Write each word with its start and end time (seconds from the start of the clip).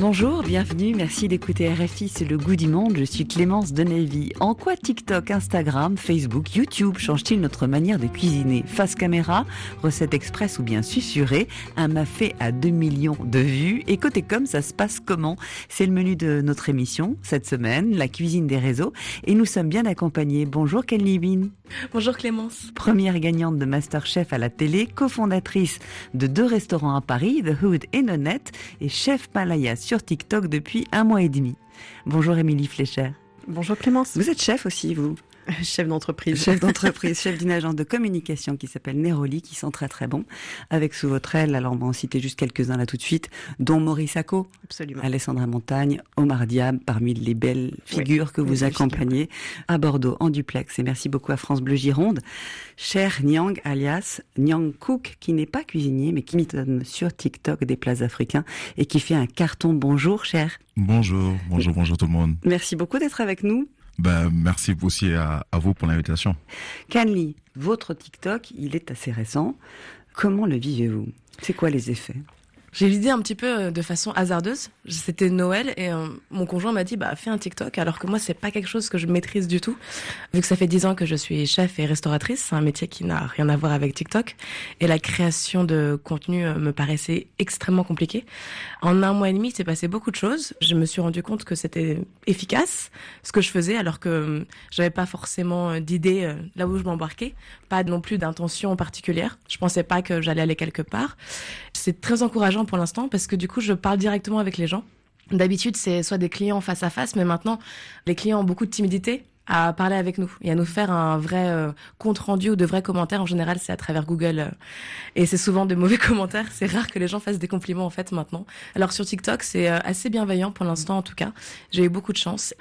Bonjour, 0.00 0.42
bienvenue, 0.42 0.94
merci 0.94 1.28
d'écouter 1.28 1.68
RFI, 1.68 2.08
c'est 2.08 2.24
le 2.24 2.38
goût 2.38 2.56
du 2.56 2.68
monde, 2.68 2.96
je 2.96 3.04
suis 3.04 3.26
Clémence 3.26 3.74
Denevy. 3.74 4.32
En 4.40 4.54
quoi 4.54 4.74
TikTok, 4.74 5.30
Instagram, 5.30 5.98
Facebook, 5.98 6.56
YouTube 6.56 6.96
changent-ils 6.96 7.38
notre 7.38 7.66
manière 7.66 7.98
de 7.98 8.06
cuisiner? 8.06 8.64
Face 8.66 8.94
caméra, 8.94 9.44
recette 9.82 10.14
express 10.14 10.58
ou 10.58 10.62
bien 10.62 10.80
susurrée, 10.80 11.48
un 11.76 11.88
mafé 11.88 12.34
à 12.40 12.50
2 12.50 12.70
millions 12.70 13.18
de 13.22 13.40
vues. 13.40 13.82
Et 13.88 13.98
côté 13.98 14.22
com, 14.22 14.46
ça 14.46 14.62
se 14.62 14.72
passe 14.72 15.00
comment? 15.00 15.36
C'est 15.68 15.84
le 15.84 15.92
menu 15.92 16.16
de 16.16 16.40
notre 16.40 16.70
émission 16.70 17.18
cette 17.20 17.46
semaine, 17.46 17.94
la 17.94 18.08
cuisine 18.08 18.46
des 18.46 18.58
réseaux. 18.58 18.94
Et 19.26 19.34
nous 19.34 19.44
sommes 19.44 19.68
bien 19.68 19.84
accompagnés. 19.84 20.46
Bonjour 20.46 20.86
Ken 20.86 21.02
Libin. 21.02 21.50
Bonjour 21.92 22.16
Clémence. 22.16 22.72
Première 22.74 23.20
gagnante 23.20 23.58
de 23.58 23.64
Masterchef 23.66 24.32
à 24.32 24.38
la 24.38 24.48
télé, 24.48 24.86
cofondatrice 24.86 25.78
de 26.14 26.26
deux 26.26 26.46
restaurants 26.46 26.96
à 26.96 27.00
Paris, 27.02 27.42
The 27.44 27.62
Hood 27.62 27.84
et 27.92 28.02
Nonette, 28.02 28.50
et 28.80 28.88
chef 28.88 29.28
Malaya 29.34 29.76
sur 29.90 30.04
TikTok 30.04 30.46
depuis 30.46 30.86
un 30.92 31.02
mois 31.02 31.20
et 31.20 31.28
demi. 31.28 31.56
Bonjour 32.06 32.38
Émilie 32.38 32.68
Flécher. 32.68 33.10
Bonjour 33.48 33.76
Clémence. 33.76 34.16
Vous 34.16 34.30
êtes 34.30 34.40
chef 34.40 34.64
aussi, 34.64 34.94
vous? 34.94 35.16
Chef 35.62 35.86
d'entreprise. 35.86 36.42
Chef 36.42 36.60
d'entreprise, 36.60 37.20
chef 37.20 37.38
d'une 37.38 37.50
agence 37.50 37.74
de 37.74 37.84
communication 37.84 38.56
qui 38.56 38.66
s'appelle 38.66 39.00
Neroli, 39.00 39.42
qui 39.42 39.54
sent 39.54 39.70
très 39.72 39.88
très 39.88 40.06
bon. 40.06 40.24
Avec 40.70 40.94
sous 40.94 41.08
votre 41.08 41.34
aile, 41.34 41.54
alors 41.54 41.72
on 41.72 41.76
va 41.76 41.86
en 41.86 41.92
citer 41.92 42.20
juste 42.20 42.38
quelques-uns 42.38 42.76
là 42.76 42.86
tout 42.86 42.96
de 42.96 43.02
suite, 43.02 43.30
dont 43.58 43.80
Maurice 43.80 44.12
Sacco, 44.12 44.48
Absolument. 44.64 45.02
Alessandra 45.02 45.46
Montagne, 45.46 46.00
Omar 46.16 46.46
Diab, 46.46 46.78
parmi 46.84 47.14
les 47.14 47.34
belles 47.34 47.76
figures 47.84 48.32
que 48.32 48.40
vous 48.40 48.64
accompagnez 48.64 49.28
à 49.68 49.78
Bordeaux 49.78 50.16
en 50.20 50.30
duplex. 50.30 50.78
Et 50.78 50.82
merci 50.82 51.08
beaucoup 51.08 51.32
à 51.32 51.36
France 51.36 51.60
Bleu 51.60 51.76
Gironde. 51.76 52.20
Cher 52.76 53.20
Nyang, 53.22 53.60
alias 53.64 54.20
Nyang 54.36 54.72
Cook, 54.72 55.16
qui 55.20 55.32
n'est 55.32 55.46
pas 55.46 55.64
cuisinier, 55.64 56.12
mais 56.12 56.22
qui 56.22 56.36
donne 56.46 56.84
sur 56.84 57.14
TikTok 57.14 57.64
des 57.64 57.76
plats 57.76 58.02
africains 58.02 58.44
et 58.76 58.86
qui 58.86 59.00
fait 59.00 59.14
un 59.14 59.26
carton. 59.26 59.72
Bonjour, 59.72 60.24
cher. 60.24 60.58
Bonjour, 60.76 61.34
bonjour, 61.48 61.74
bonjour 61.74 61.96
tout 61.96 62.06
le 62.06 62.12
monde. 62.12 62.36
Merci 62.44 62.76
beaucoup 62.76 62.98
d'être 62.98 63.20
avec 63.20 63.42
nous. 63.42 63.68
Ben, 64.00 64.30
merci 64.32 64.74
aussi 64.82 65.12
à, 65.12 65.44
à 65.52 65.58
vous 65.58 65.74
pour 65.74 65.86
l'invitation. 65.86 66.34
Canly, 66.88 67.36
votre 67.54 67.92
TikTok, 67.92 68.50
il 68.52 68.74
est 68.74 68.90
assez 68.90 69.12
récent. 69.12 69.56
Comment 70.14 70.46
le 70.46 70.56
vivez-vous? 70.56 71.08
C'est 71.42 71.52
quoi 71.52 71.68
les 71.68 71.90
effets? 71.90 72.16
J'ai 72.72 72.88
l'idée 72.88 73.10
un 73.10 73.18
petit 73.18 73.34
peu 73.34 73.72
de 73.72 73.82
façon 73.82 74.12
hasardeuse. 74.12 74.68
C'était 74.86 75.28
Noël 75.28 75.74
et 75.76 75.90
euh, 75.90 76.06
mon 76.30 76.46
conjoint 76.46 76.70
m'a 76.70 76.84
dit 76.84 76.96
bah 76.96 77.16
fais 77.16 77.28
un 77.28 77.36
TikTok 77.36 77.78
alors 77.78 77.98
que 77.98 78.06
moi 78.06 78.20
c'est 78.20 78.34
pas 78.34 78.52
quelque 78.52 78.68
chose 78.68 78.88
que 78.88 78.96
je 78.96 79.06
maîtrise 79.06 79.48
du 79.48 79.60
tout. 79.60 79.76
Vu 80.32 80.40
que 80.40 80.46
ça 80.46 80.54
fait 80.54 80.68
dix 80.68 80.86
ans 80.86 80.94
que 80.94 81.04
je 81.04 81.16
suis 81.16 81.46
chef 81.46 81.80
et 81.80 81.86
restauratrice, 81.86 82.46
c'est 82.48 82.54
un 82.54 82.60
métier 82.60 82.86
qui 82.86 83.04
n'a 83.04 83.26
rien 83.26 83.48
à 83.48 83.56
voir 83.56 83.72
avec 83.72 83.94
TikTok 83.94 84.36
et 84.78 84.86
la 84.86 85.00
création 85.00 85.64
de 85.64 85.98
contenu 86.02 86.46
euh, 86.46 86.54
me 86.54 86.72
paraissait 86.72 87.26
extrêmement 87.40 87.82
compliqué. 87.82 88.24
En 88.82 89.02
un 89.02 89.12
mois 89.14 89.30
et 89.30 89.32
demi, 89.32 89.48
il 89.48 89.54
s'est 89.54 89.64
passé 89.64 89.88
beaucoup 89.88 90.12
de 90.12 90.16
choses. 90.16 90.54
Je 90.60 90.76
me 90.76 90.84
suis 90.86 91.00
rendu 91.00 91.24
compte 91.24 91.44
que 91.44 91.56
c'était 91.56 91.98
efficace 92.28 92.92
ce 93.24 93.32
que 93.32 93.40
je 93.40 93.50
faisais 93.50 93.76
alors 93.76 93.98
que 93.98 94.08
euh, 94.08 94.44
j'avais 94.70 94.90
pas 94.90 95.06
forcément 95.06 95.80
d'idée 95.80 96.32
là 96.54 96.68
où 96.68 96.78
je 96.78 96.84
m'embarquais, 96.84 97.34
pas 97.68 97.82
non 97.82 98.00
plus 98.00 98.16
d'intention 98.16 98.76
particulière. 98.76 99.38
Je 99.48 99.58
pensais 99.58 99.82
pas 99.82 100.02
que 100.02 100.20
j'allais 100.20 100.42
aller 100.42 100.56
quelque 100.56 100.82
part. 100.82 101.16
C'est 101.72 102.00
très 102.00 102.22
encourageant 102.22 102.59
pour 102.64 102.78
l'instant 102.78 103.08
parce 103.08 103.26
que 103.26 103.36
du 103.36 103.48
coup 103.48 103.60
je 103.60 103.72
parle 103.72 103.98
directement 103.98 104.38
avec 104.38 104.56
les 104.56 104.66
gens. 104.66 104.84
D'habitude, 105.30 105.76
c'est 105.76 106.02
soit 106.02 106.18
des 106.18 106.28
clients 106.28 106.60
face 106.60 106.82
à 106.82 106.90
face, 106.90 107.14
mais 107.14 107.24
maintenant, 107.24 107.60
les 108.06 108.16
clients 108.16 108.40
ont 108.40 108.44
beaucoup 108.44 108.66
de 108.66 108.70
timidité 108.70 109.24
à 109.46 109.72
parler 109.72 109.96
avec 109.96 110.18
nous 110.18 110.30
et 110.42 110.50
à 110.50 110.54
nous 110.54 110.64
faire 110.64 110.90
un 110.92 111.18
vrai 111.18 111.48
euh, 111.48 111.72
compte 111.98 112.18
rendu 112.18 112.50
ou 112.50 112.56
de 112.56 112.64
vrais 112.64 112.82
commentaires. 112.82 113.20
En 113.20 113.26
général, 113.26 113.58
c'est 113.60 113.72
à 113.72 113.76
travers 113.76 114.06
Google 114.06 114.38
euh, 114.38 114.50
et 115.16 115.26
c'est 115.26 115.36
souvent 115.36 115.66
de 115.66 115.74
mauvais 115.74 115.96
commentaires. 116.08 116.46
C'est 116.52 116.66
rare 116.66 116.86
que 116.86 116.98
les 116.98 117.08
gens 117.08 117.18
fassent 117.18 117.38
des 117.38 117.48
compliments 117.48 117.84
en 117.84 117.90
fait 117.90 118.12
maintenant. 118.12 118.46
Alors 118.76 118.92
sur 118.92 119.04
TikTok, 119.04 119.42
c'est 119.42 119.68
euh, 119.68 119.78
assez 119.84 120.08
bienveillant 120.08 120.52
pour 120.52 120.64
l'instant 120.64 120.98
en 120.98 121.02
tout 121.02 121.16
cas. 121.16 121.32
J'ai 121.72 121.84
eu 121.84 121.88
beaucoup 121.88 122.12
de 122.12 122.18
chance 122.18 122.54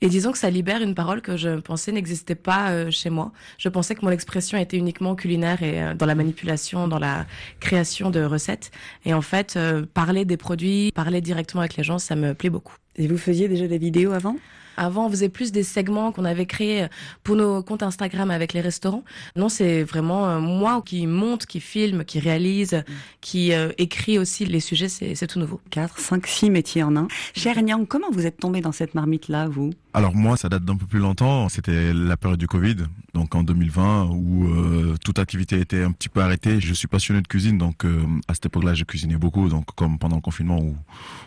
et 0.00 0.08
disons 0.08 0.30
que 0.30 0.38
ça 0.38 0.48
libère 0.50 0.82
une 0.82 0.94
parole 0.94 1.20
que 1.20 1.36
je 1.36 1.58
pensais 1.58 1.90
n'existait 1.90 2.34
pas 2.36 2.90
chez 2.90 3.10
moi. 3.10 3.32
Je 3.58 3.68
pensais 3.68 3.94
que 3.94 4.04
mon 4.04 4.10
expression 4.10 4.58
était 4.58 4.76
uniquement 4.76 5.16
culinaire 5.16 5.62
et 5.62 5.94
dans 5.94 6.06
la 6.06 6.14
manipulation, 6.14 6.86
dans 6.86 6.98
la 6.98 7.26
création 7.60 8.10
de 8.10 8.22
recettes. 8.22 8.70
Et 9.04 9.14
en 9.14 9.22
fait, 9.22 9.58
parler 9.94 10.24
des 10.24 10.36
produits, 10.36 10.92
parler 10.92 11.22
directement 11.22 11.62
avec 11.62 11.76
les 11.76 11.82
gens, 11.82 11.98
ça 11.98 12.14
me 12.14 12.34
plaît 12.34 12.50
beaucoup. 12.50 12.76
Et 12.96 13.08
vous 13.08 13.18
faisiez 13.18 13.48
déjà 13.48 13.66
des 13.66 13.78
vidéos 13.78 14.12
avant? 14.12 14.36
Avant, 14.76 15.06
on 15.06 15.10
faisait 15.10 15.28
plus 15.28 15.52
des 15.52 15.62
segments 15.62 16.12
qu'on 16.12 16.24
avait 16.24 16.46
créés 16.46 16.86
pour 17.22 17.36
nos 17.36 17.62
comptes 17.62 17.82
Instagram 17.82 18.30
avec 18.30 18.52
les 18.52 18.60
restaurants. 18.60 19.04
Non, 19.36 19.48
c'est 19.48 19.82
vraiment 19.82 20.40
moi 20.40 20.82
qui 20.84 21.06
monte, 21.06 21.46
qui 21.46 21.60
filme, 21.60 22.04
qui 22.04 22.20
réalise, 22.20 22.82
qui 23.20 23.52
euh, 23.52 23.72
écrit 23.78 24.18
aussi 24.18 24.46
les 24.46 24.60
sujets. 24.60 24.88
C'est 24.88 25.26
tout 25.26 25.38
nouveau. 25.38 25.60
4, 25.70 25.98
5, 25.98 26.26
6 26.26 26.50
métiers 26.50 26.82
en 26.82 26.96
un. 26.96 27.08
Cher 27.34 27.60
Nyang, 27.62 27.86
comment 27.86 28.10
vous 28.10 28.26
êtes 28.26 28.38
tombé 28.38 28.60
dans 28.60 28.72
cette 28.72 28.94
marmite-là, 28.94 29.48
vous? 29.48 29.70
Alors 29.94 30.14
moi, 30.14 30.36
ça 30.36 30.48
date 30.48 30.64
d'un 30.64 30.76
peu 30.76 30.86
plus 30.86 30.98
longtemps. 30.98 31.48
C'était 31.48 31.92
la 31.92 32.16
période 32.16 32.38
du 32.38 32.46
Covid, 32.46 32.76
donc 33.14 33.34
en 33.34 33.42
2020, 33.42 34.10
où 34.10 34.46
euh, 34.46 34.94
toute 35.04 35.18
activité 35.18 35.58
était 35.58 35.82
un 35.82 35.92
petit 35.92 36.08
peu 36.08 36.20
arrêtée. 36.20 36.60
Je 36.60 36.74
suis 36.74 36.88
passionné 36.88 37.22
de 37.22 37.26
cuisine, 37.26 37.58
donc 37.58 37.84
euh, 37.84 38.02
à 38.28 38.34
cette 38.34 38.46
époque-là, 38.46 38.74
je 38.74 38.84
cuisinais 38.84 39.16
beaucoup. 39.16 39.48
Donc 39.48 39.66
comme 39.74 39.98
pendant 39.98 40.16
le 40.16 40.22
confinement, 40.22 40.58
où 40.58 40.76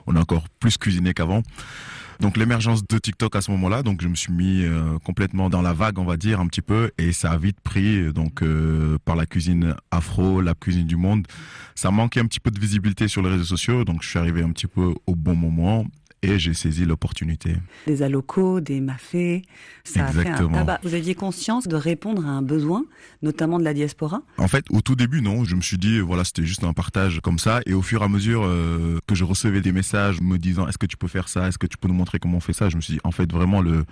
on 0.08 0.16
a 0.16 0.20
encore 0.20 0.48
plus 0.60 0.78
cuisiné 0.78 1.14
qu'avant. 1.14 1.42
Donc 2.20 2.36
l'émergence 2.36 2.86
de 2.86 2.98
TikTok 2.98 3.36
à 3.40 3.42
ce 3.42 3.52
moment-là, 3.52 3.84
donc 3.84 4.02
je 4.02 4.10
me 4.10 4.16
suis 4.16 4.34
mis 4.34 4.66
euh, 4.66 5.00
complètement 5.00 5.50
dans 5.50 5.62
la 5.62 5.72
vague, 5.72 5.98
on 5.98 6.04
va 6.04 6.18
dire 6.18 6.42
un 6.42 6.48
petit 6.48 6.62
peu, 6.62 6.92
et 6.98 7.14
ça 7.14 7.32
a 7.32 7.38
vite 7.38 7.62
pris 7.62 8.12
donc 8.12 8.44
euh, 8.44 8.98
par 9.06 9.16
la 9.16 9.26
cuisine 9.26 9.76
afro, 9.92 10.42
la 10.42 10.54
cuisine 10.54 10.86
du 10.86 10.98
monde. 10.98 11.26
Ça 11.74 11.90
manquait 11.90 12.20
un 12.20 12.26
petit 12.26 12.42
peu 12.42 12.52
de 12.52 12.60
visibilité 12.60 13.08
sur 13.08 13.22
les 13.22 13.30
réseaux 13.30 13.46
sociaux, 13.46 13.86
donc 13.86 14.04
je 14.04 14.10
suis 14.10 14.20
arrivé 14.20 14.44
un 14.44 14.52
petit 14.52 14.68
peu 14.68 14.94
au 15.08 15.16
bon 15.16 15.36
moment 15.36 15.86
et 16.22 16.40
j'ai 16.40 16.54
saisi 16.54 16.86
l'opportunité. 16.86 17.56
Des 17.88 18.02
allocaux, 18.02 18.60
des 18.60 18.82
mafés, 18.82 19.44
ça 19.84 20.08
Exactement. 20.08 20.34
a 20.34 20.38
fait 20.38 20.44
un 20.44 20.52
tabac. 20.52 20.80
Vous 20.84 20.94
aviez 20.94 21.16
conscience 21.16 21.68
de 21.68 21.76
répondre 21.76 22.26
à 22.26 22.30
un 22.30 22.42
besoin, 22.42 22.86
notamment 23.22 23.60
de 23.60 23.64
la 23.64 23.74
diaspora? 23.74 24.22
En 24.38 24.48
fait, 24.48 24.66
au 24.70 24.82
tout 24.82 24.96
début, 24.96 25.22
non. 25.22 25.46
Je 25.46 25.56
me 25.56 25.62
suis 25.62 25.78
dit, 25.78 26.00
voilà, 26.00 26.24
c'était 26.24 26.46
juste 26.46 26.64
un 26.64 26.74
partage 26.74 27.20
comme 27.22 27.40
ça. 27.40 27.62
Et 27.66 27.74
au 27.74 27.82
fur 27.82 28.02
et 28.02 28.06
à 28.06 28.10
mesure 28.10 28.44
euh, 28.44 29.00
que 29.08 29.16
je 29.16 29.24
recevais 29.24 29.62
des 29.62 29.72
messages 29.72 30.22
me 30.22 30.38
disant, 30.38 30.68
est-ce 30.68 30.78
que 30.78 30.86
tu 30.86 30.98
peux 30.98 31.08
faire 31.08 31.30
ça? 31.30 31.48
Est-ce 31.48 31.58
que 31.58 31.68
tu 31.68 31.78
peux 31.78 31.88
nous 31.88 31.94
montrer 31.94 32.20
comment 32.20 32.38
on 32.38 32.42
fait 32.42 32.54
ça? 32.54 32.70
Je 32.70 32.76
me 32.76 32.82
suis 32.82 32.94
dit, 32.94 33.00
en 33.04 33.12
fait, 33.12 33.32
vraiment, 33.32 33.62
le 33.62 33.86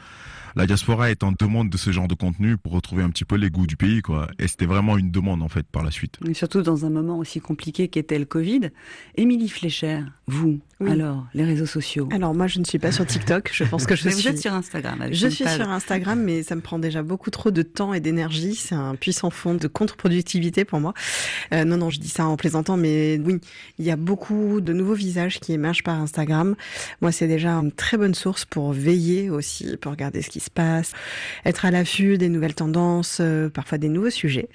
la 0.58 0.66
diaspora 0.68 1.12
est 1.12 1.24
en 1.24 1.32
demande 1.32 1.70
de 1.70 1.78
ce 1.78 1.92
genre 1.92 2.08
de 2.08 2.16
contenu 2.16 2.58
pour 2.58 2.72
retrouver 2.74 3.04
un 3.04 3.10
petit 3.10 3.26
peu 3.26 3.36
les 3.36 3.50
goûts 3.50 3.68
du 3.68 3.78
pays, 3.78 4.02
quoi. 4.02 4.28
Et 4.40 4.48
c'était 4.48 4.66
vraiment 4.66 4.98
une 4.98 5.12
demande, 5.12 5.42
en 5.44 5.48
fait, 5.48 5.66
par 5.68 5.84
la 5.84 5.92
suite. 5.92 6.16
Et 6.28 6.34
surtout 6.34 6.62
dans 6.62 6.86
un 6.86 6.90
moment 6.90 7.18
aussi 7.20 7.40
compliqué 7.40 7.88
qu'était 7.88 8.20
le 8.20 8.26
Covid. 8.26 8.72
Émilie 9.16 9.50
Flécher, 9.50 10.00
vous, 10.28 10.60
Oui. 10.80 10.92
alors, 10.92 11.26
les 11.34 11.44
réseaux 11.46 11.66
sociaux 11.66 12.10
Alors 12.12 12.34
moi, 12.34 12.48
je 12.48 12.60
ne 12.60 12.66
suis 12.66 12.80
pas 12.80 12.92
sur 12.92 13.06
TikTok. 13.06 13.52
Je 13.54 13.64
pense 13.64 13.86
que 13.86 13.96
je 13.96 14.06
Mais 14.06 14.12
suis. 14.12 14.24
Vous 14.24 14.30
êtes 14.36 14.42
sur 14.42 14.54
Instagram 14.54 15.02
avec 15.02 15.14
Je 15.14 15.28
suis 15.28 15.44
page. 15.44 15.58
sur 15.58 15.70
Instagram, 15.70 16.20
mais 16.22 16.44
ça 16.44 16.56
me 16.56 16.62
prend 16.62 16.80
déjà 16.80 17.04
beaucoup 17.04 17.30
trop 17.30 17.52
de 17.52 17.62
temps 17.62 17.94
et 17.94 18.00
d'énergie. 18.00 18.56
C'est 18.56 18.76
un 18.76 18.96
puissant 18.96 19.30
fond 19.30 19.54
de 19.54 19.68
contre-productivité 19.68 20.66
pour 20.66 20.80
moi. 20.80 20.94
Euh, 21.54 21.64
non, 21.66 21.78
non, 21.78 21.90
je 21.90 22.00
dis 22.00 22.10
ça 22.10 22.26
en 22.26 22.36
plaisantant, 22.36 22.78
mais 22.78 23.20
oui, 23.24 23.40
il 23.80 23.86
y 23.86 23.92
a 23.92 23.96
beaucoup 23.96 24.60
de 24.60 24.74
nouveaux 24.74 24.94
visages 24.96 25.40
qui 25.40 25.54
émergent 25.54 25.84
par 25.84 26.00
Instagram. 26.00 26.56
Moi, 27.02 27.12
c'est 27.12 27.28
déjà 27.28 27.52
une 27.54 27.72
très 27.72 27.98
bonne 27.98 28.16
source 28.16 28.46
pour 28.46 28.72
veiller 28.74 29.30
aussi, 29.30 29.78
pour 29.78 29.92
regarder 29.92 30.22
ce 30.22 30.30
qui 30.30 30.40
se 30.40 30.47
être 31.46 31.66
à 31.66 31.72
l'affût 31.72 32.18
des 32.18 32.30
nouvelles 32.30 32.56
tendances, 32.56 33.20
euh, 33.22 33.50
parfois 33.50 33.78
des 33.78 33.90
nouveaux 33.90 34.10
sujets. 34.10 34.50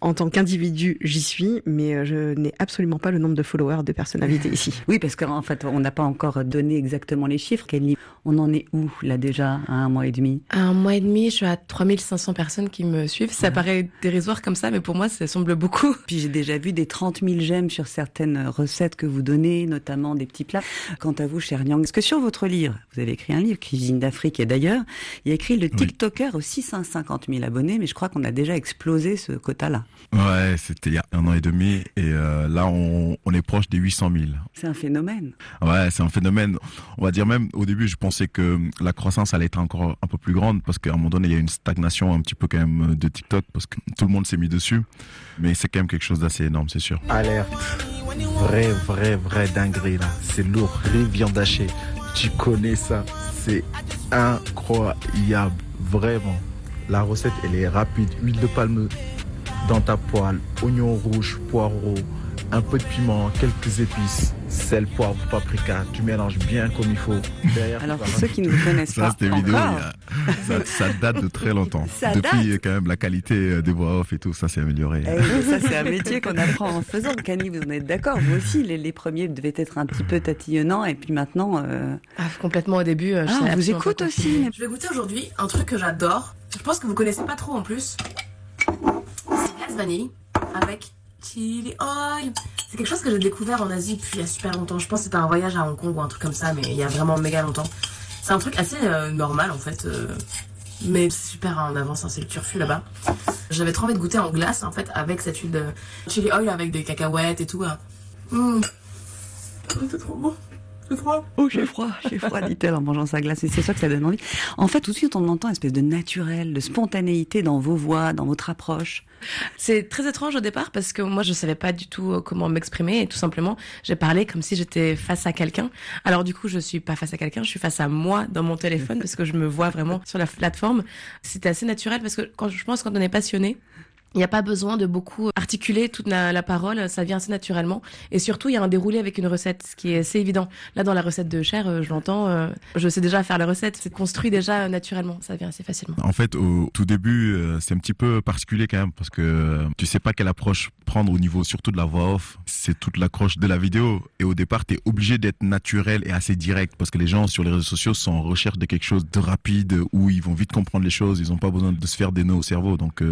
En 0.00 0.14
tant 0.14 0.30
qu'individu, 0.30 0.96
j'y 1.00 1.20
suis, 1.20 1.60
mais 1.66 1.94
euh, 1.94 2.04
je 2.04 2.34
n'ai 2.34 2.54
absolument 2.60 3.00
pas 3.00 3.10
le 3.10 3.18
nombre 3.18 3.34
de 3.34 3.42
followers 3.42 3.82
de 3.82 3.92
personnalités 3.92 4.48
ici. 4.48 4.72
Oui, 4.88 5.00
parce 5.00 5.16
qu'en 5.16 5.42
fait, 5.42 5.64
on 5.64 5.80
n'a 5.80 5.90
pas 5.90 6.04
encore 6.04 6.44
donné 6.44 6.76
exactement 6.76 7.26
les 7.26 7.36
chiffres. 7.36 7.66
Kelly, 7.66 7.96
on 8.24 8.38
en 8.38 8.52
est 8.52 8.66
où, 8.72 8.88
là, 9.02 9.18
déjà, 9.18 9.58
à 9.66 9.72
un 9.72 9.88
mois 9.88 10.06
et 10.06 10.12
demi? 10.12 10.40
À 10.50 10.60
un 10.60 10.72
mois 10.72 10.94
et 10.94 11.00
demi, 11.00 11.30
je 11.30 11.36
suis 11.36 11.46
à 11.46 11.56
3500 11.56 12.32
personnes 12.32 12.70
qui 12.70 12.84
me 12.84 13.08
suivent. 13.08 13.32
Ça 13.32 13.50
paraît 13.50 13.90
dérisoire 14.00 14.40
comme 14.40 14.54
ça, 14.54 14.70
mais 14.70 14.80
pour 14.80 14.94
moi, 14.94 15.08
ça 15.08 15.26
semble 15.26 15.56
beaucoup. 15.56 15.94
Puis 16.06 16.20
j'ai 16.20 16.28
déjà 16.28 16.58
vu 16.58 16.72
des 16.72 16.86
30 16.86 17.20
000 17.20 17.40
j'aime 17.40 17.68
sur 17.68 17.88
certaines 17.88 18.46
recettes 18.46 18.94
que 18.94 19.06
vous 19.06 19.22
donnez, 19.22 19.66
notamment 19.66 20.14
des 20.14 20.26
petits 20.26 20.44
plats. 20.44 20.62
Quant 21.00 21.12
à 21.18 21.26
vous, 21.26 21.40
cher 21.40 21.64
Nyang, 21.64 21.82
est-ce 21.82 21.92
que 21.92 22.00
sur 22.00 22.20
votre 22.20 22.46
livre, 22.46 22.78
vous 22.94 23.00
avez 23.00 23.12
écrit 23.12 23.32
un 23.32 23.40
livre, 23.40 23.58
Cuisine 23.58 23.98
d'Afrique 23.98 24.38
et 24.38 24.46
d'ailleurs, 24.46 24.82
il 25.24 25.30
y 25.30 25.32
a 25.32 25.34
écrit 25.34 25.56
le 25.58 25.68
TikToker 25.68 26.34
aux 26.34 26.40
650 26.40 27.26
000 27.28 27.44
abonnés, 27.44 27.78
mais 27.78 27.86
je 27.86 27.94
crois 27.94 28.08
qu'on 28.08 28.22
a 28.24 28.30
déjà 28.30 28.54
explosé 28.54 29.16
ce 29.16 29.32
quota-là. 29.32 29.84
Ouais, 30.10 30.54
c'était 30.56 30.88
il 30.88 30.94
y 30.94 30.98
a 30.98 31.04
un 31.12 31.26
an 31.26 31.34
et 31.34 31.40
demi, 31.42 31.84
et 31.96 32.02
euh, 32.04 32.48
là, 32.48 32.66
on, 32.66 33.18
on 33.26 33.34
est 33.34 33.42
proche 33.42 33.68
des 33.68 33.76
800 33.76 34.10
000. 34.10 34.24
C'est 34.54 34.66
un 34.66 34.72
phénomène. 34.72 35.32
Ouais, 35.60 35.90
c'est 35.90 36.02
un 36.02 36.08
phénomène. 36.08 36.56
On 36.96 37.04
va 37.04 37.10
dire 37.10 37.26
même 37.26 37.50
au 37.52 37.66
début, 37.66 37.88
je 37.88 37.96
pensais 37.96 38.26
que 38.26 38.58
la 38.80 38.94
croissance 38.94 39.34
allait 39.34 39.44
être 39.46 39.58
encore 39.58 39.98
un 40.00 40.06
peu 40.06 40.16
plus 40.16 40.32
grande 40.32 40.62
parce 40.62 40.78
qu'à 40.78 40.90
un 40.90 40.96
moment 40.96 41.10
donné, 41.10 41.28
il 41.28 41.34
y 41.34 41.36
a 41.36 41.40
une 41.40 41.48
stagnation 41.48 42.14
un 42.14 42.22
petit 42.22 42.34
peu 42.34 42.48
quand 42.48 42.56
même 42.58 42.94
de 42.94 43.08
TikTok 43.08 43.44
parce 43.52 43.66
que 43.66 43.76
tout 43.98 44.06
le 44.06 44.10
monde 44.10 44.26
s'est 44.26 44.38
mis 44.38 44.48
dessus. 44.48 44.80
Mais 45.38 45.52
c'est 45.52 45.68
quand 45.68 45.80
même 45.80 45.88
quelque 45.88 46.04
chose 46.04 46.20
d'assez 46.20 46.46
énorme, 46.46 46.70
c'est 46.70 46.80
sûr. 46.80 46.98
Alerte. 47.10 47.52
Vrai, 48.40 48.72
vrai, 48.72 49.16
vrai 49.16 49.46
dinguerie 49.48 49.98
là. 49.98 50.08
C'est 50.22 50.42
lourd. 50.42 50.72
Riz 50.84 51.04
viande 51.04 51.36
hachée. 51.36 51.66
Tu 52.14 52.30
connais 52.30 52.76
ça. 52.76 53.04
C'est 53.34 53.62
incroyable. 54.10 55.54
Vraiment. 55.80 56.36
La 56.88 57.02
recette, 57.02 57.32
elle 57.44 57.54
est 57.54 57.68
rapide. 57.68 58.08
Huile 58.22 58.40
de 58.40 58.46
palme 58.46 58.88
dans 59.68 59.80
ta 59.80 59.96
poêle. 59.96 60.40
Oignon 60.62 60.94
rouge, 60.94 61.38
poireau, 61.50 61.94
un 62.52 62.60
peu 62.62 62.78
de 62.78 62.84
piment, 62.84 63.30
quelques 63.40 63.80
épices, 63.80 64.34
sel, 64.48 64.86
poivre, 64.86 65.16
paprika. 65.30 65.84
Tu 65.92 66.02
mélanges 66.02 66.38
bien 66.38 66.68
comme 66.70 66.90
il 66.90 66.96
faut. 66.96 67.16
Derrière, 67.54 67.82
Alors, 67.82 67.98
pour 67.98 68.08
ceux 68.08 68.26
qui 68.26 68.40
ne 68.40 68.48
vous 68.48 68.64
connaissent 68.64 68.94
ça, 68.94 69.14
pas, 69.18 69.36
vidéo, 69.36 69.54
ça, 70.46 70.64
ça, 70.64 70.86
date 71.00 71.22
de 71.22 71.28
très 71.28 71.52
longtemps. 71.52 71.86
Ça 71.98 72.12
Depuis, 72.12 72.50
date. 72.50 72.60
quand 72.62 72.70
même, 72.70 72.86
la 72.86 72.96
qualité 72.96 73.60
des 73.62 73.72
voix 73.72 74.00
off 74.00 74.12
et 74.12 74.18
tout, 74.18 74.32
ça 74.32 74.48
s'est 74.48 74.60
amélioré. 74.60 75.02
Eh, 75.06 75.42
ça, 75.42 75.60
c'est 75.60 75.76
un 75.76 75.84
métier 75.84 76.20
qu'on 76.20 76.36
apprend 76.36 76.70
en 76.70 76.82
faisant. 76.82 77.12
Cani, 77.24 77.50
vous 77.50 77.60
en 77.60 77.70
êtes 77.70 77.86
d'accord? 77.86 78.18
Vous 78.18 78.36
aussi, 78.36 78.62
les, 78.62 78.78
les, 78.78 78.92
premiers 78.92 79.28
devaient 79.28 79.54
être 79.56 79.78
un 79.78 79.86
petit 79.86 80.04
peu 80.04 80.20
tatillonnants, 80.20 80.84
et 80.84 80.94
puis 80.94 81.12
maintenant. 81.12 81.62
Euh... 81.64 81.96
Ah, 82.16 82.24
complètement 82.40 82.78
au 82.78 82.82
début. 82.82 83.14
Euh, 83.14 83.26
ah, 83.28 83.40
on 83.42 83.54
vous 83.54 83.70
écoute 83.70 84.02
aussi. 84.02 84.44
Je 84.54 84.60
vais 84.60 84.68
goûter 84.68 84.88
aujourd'hui 84.90 85.30
un 85.38 85.46
truc 85.46 85.66
que 85.66 85.78
j'adore. 85.78 86.34
Je 86.56 86.62
pense 86.62 86.78
que 86.78 86.86
vous 86.86 86.94
connaissez 86.94 87.24
pas 87.24 87.36
trop 87.36 87.52
en 87.52 87.62
plus. 87.62 87.96
Glace 89.68 89.76
vanille 89.76 90.10
avec 90.54 90.92
chili 91.22 91.74
oil. 91.80 92.32
C'est 92.70 92.76
quelque 92.76 92.86
chose 92.86 93.00
que 93.00 93.10
j'ai 93.10 93.18
découvert 93.18 93.62
en 93.62 93.70
Asie 93.70 93.96
depuis 93.96 94.10
il 94.14 94.20
y 94.20 94.24
a 94.24 94.26
super 94.26 94.52
longtemps. 94.52 94.78
Je 94.78 94.88
pense 94.88 95.00
que 95.00 95.04
c'était 95.04 95.16
un 95.16 95.26
voyage 95.26 95.56
à 95.56 95.64
Hong 95.68 95.76
Kong 95.76 95.96
ou 95.96 96.00
un 96.00 96.08
truc 96.08 96.22
comme 96.22 96.32
ça, 96.32 96.52
mais 96.52 96.62
il 96.62 96.74
y 96.74 96.82
a 96.82 96.88
vraiment 96.88 97.18
méga 97.18 97.42
longtemps. 97.42 97.68
C'est 98.22 98.32
un 98.32 98.38
truc 98.38 98.58
assez 98.58 98.76
euh, 98.82 99.10
normal 99.10 99.50
en 99.50 99.58
fait, 99.58 99.84
euh, 99.84 100.08
mais 100.82 101.10
super 101.10 101.58
en 101.58 101.76
avance, 101.76 102.04
hein, 102.04 102.08
c'est 102.08 102.20
le 102.20 102.26
turfu 102.26 102.58
là-bas. 102.58 102.82
J'avais 103.50 103.72
trop 103.72 103.84
envie 103.84 103.94
de 103.94 103.98
goûter 103.98 104.18
en 104.18 104.30
glace 104.30 104.62
en 104.62 104.72
fait 104.72 104.90
avec 104.94 105.20
cette 105.20 105.38
huile 105.38 105.50
de 105.50 105.64
chili 106.08 106.30
oil 106.30 106.48
avec 106.48 106.70
des 106.70 106.84
cacahuètes 106.84 107.40
et 107.40 107.46
tout. 107.46 107.64
C'est 109.90 109.98
trop 109.98 110.14
bon. 110.14 110.34
C'est 110.90 110.96
froid. 110.96 111.24
Oh, 111.36 111.48
j'ai 111.50 111.66
froid, 111.66 111.90
j'ai 112.08 112.18
froid, 112.18 112.40
dit-elle 112.48 112.74
en 112.74 112.80
mangeant 112.80 113.06
sa 113.06 113.20
glace. 113.20 113.44
Et 113.44 113.48
c'est 113.48 113.62
ça 113.62 113.74
que 113.74 113.80
ça 113.80 113.88
donne 113.88 114.04
envie. 114.04 114.18
En 114.56 114.68
fait, 114.68 114.80
tout 114.80 114.92
de 114.92 114.96
suite, 114.96 115.16
on 115.16 115.28
entend 115.28 115.48
une 115.48 115.52
espèce 115.52 115.72
de 115.72 115.80
naturel, 115.80 116.54
de 116.54 116.60
spontanéité 116.60 117.42
dans 117.42 117.58
vos 117.58 117.76
voix, 117.76 118.12
dans 118.12 118.24
votre 118.24 118.50
approche. 118.50 119.04
C'est 119.56 119.88
très 119.88 120.08
étrange 120.08 120.36
au 120.36 120.40
départ 120.40 120.70
parce 120.70 120.92
que 120.92 121.02
moi, 121.02 121.22
je 121.22 121.32
savais 121.32 121.54
pas 121.54 121.72
du 121.72 121.88
tout 121.88 122.20
comment 122.24 122.48
m'exprimer 122.48 123.02
et 123.02 123.06
tout 123.06 123.16
simplement, 123.16 123.56
j'ai 123.82 123.96
parlé 123.96 124.26
comme 124.26 124.42
si 124.42 124.56
j'étais 124.56 124.96
face 124.96 125.26
à 125.26 125.32
quelqu'un. 125.32 125.70
Alors 126.04 126.24
du 126.24 126.34
coup, 126.34 126.48
je 126.48 126.58
suis 126.58 126.80
pas 126.80 126.96
face 126.96 127.12
à 127.12 127.18
quelqu'un, 127.18 127.42
je 127.42 127.48
suis 127.48 127.60
face 127.60 127.80
à 127.80 127.88
moi 127.88 128.26
dans 128.30 128.42
mon 128.42 128.56
téléphone 128.56 128.98
parce 129.00 129.16
que 129.16 129.24
je 129.24 129.32
me 129.32 129.46
vois 129.46 129.70
vraiment 129.70 130.00
sur 130.04 130.18
la 130.18 130.26
plateforme. 130.26 130.84
C'était 131.22 131.48
assez 131.48 131.66
naturel 131.66 132.00
parce 132.00 132.16
que 132.16 132.30
quand 132.36 132.48
je 132.48 132.64
pense 132.64 132.82
quand 132.82 132.96
on 132.96 133.00
est 133.00 133.08
passionné, 133.08 133.56
il 134.14 134.18
n'y 134.18 134.24
a 134.24 134.28
pas 134.28 134.42
besoin 134.42 134.76
de 134.76 134.86
beaucoup 134.86 135.30
articuler 135.36 135.88
toute 135.88 136.08
la, 136.08 136.42
parole, 136.42 136.88
ça 136.88 137.04
vient 137.04 137.18
assez 137.18 137.30
naturellement. 137.30 137.82
Et 138.10 138.18
surtout, 138.18 138.48
il 138.48 138.54
y 138.54 138.56
a 138.56 138.62
un 138.62 138.68
déroulé 138.68 138.98
avec 138.98 139.18
une 139.18 139.26
recette, 139.26 139.64
ce 139.68 139.76
qui 139.76 139.92
est 139.92 139.98
assez 139.98 140.18
évident. 140.18 140.48
Là, 140.76 140.82
dans 140.82 140.94
la 140.94 141.02
recette 141.02 141.28
de 141.28 141.42
Cher, 141.42 141.68
euh, 141.68 141.82
je 141.82 141.90
l'entends, 141.90 142.28
euh, 142.28 142.48
je 142.74 142.88
sais 142.88 143.00
déjà 143.00 143.22
faire 143.22 143.38
la 143.38 143.46
recette. 143.46 143.76
C'est 143.76 143.92
construit 143.92 144.30
déjà 144.30 144.68
naturellement, 144.68 145.18
ça 145.20 145.36
vient 145.36 145.48
assez 145.48 145.62
facilement. 145.62 145.96
En 146.02 146.12
fait, 146.12 146.34
au 146.36 146.70
tout 146.72 146.86
début, 146.86 147.34
euh, 147.34 147.60
c'est 147.60 147.74
un 147.74 147.78
petit 147.78 147.92
peu 147.92 148.22
particulier 148.22 148.66
quand 148.66 148.78
même, 148.78 148.92
parce 148.92 149.10
que 149.10 149.66
tu 149.76 149.84
sais 149.84 150.00
pas 150.00 150.12
quelle 150.12 150.28
approche 150.28 150.70
prendre 150.86 151.12
au 151.12 151.18
niveau 151.18 151.44
surtout 151.44 151.70
de 151.70 151.76
la 151.76 151.84
voix 151.84 152.14
off. 152.14 152.38
C'est 152.46 152.78
toute 152.78 152.96
l'accroche 152.96 153.36
de 153.36 153.46
la 153.46 153.58
vidéo. 153.58 154.02
Et 154.20 154.24
au 154.24 154.34
départ, 154.34 154.64
tu 154.64 154.74
es 154.74 154.78
obligé 154.86 155.18
d'être 155.18 155.42
naturel 155.42 156.02
et 156.06 156.12
assez 156.12 156.34
direct, 156.34 156.74
parce 156.78 156.90
que 156.90 156.98
les 156.98 157.06
gens 157.06 157.26
sur 157.26 157.44
les 157.44 157.50
réseaux 157.50 157.62
sociaux 157.62 157.94
sont 157.94 158.12
en 158.12 158.22
recherche 158.22 158.58
de 158.58 158.64
quelque 158.64 158.84
chose 158.84 159.04
de 159.10 159.18
rapide, 159.18 159.80
où 159.92 160.08
ils 160.08 160.22
vont 160.22 160.34
vite 160.34 160.52
comprendre 160.52 160.84
les 160.84 160.90
choses, 160.90 161.20
ils 161.20 161.28
n'ont 161.28 161.38
pas 161.38 161.50
besoin 161.50 161.72
de 161.72 161.86
se 161.86 161.96
faire 161.96 162.12
des 162.12 162.24
nœuds 162.24 162.34
au 162.34 162.42
cerveau. 162.42 162.78
Donc... 162.78 163.02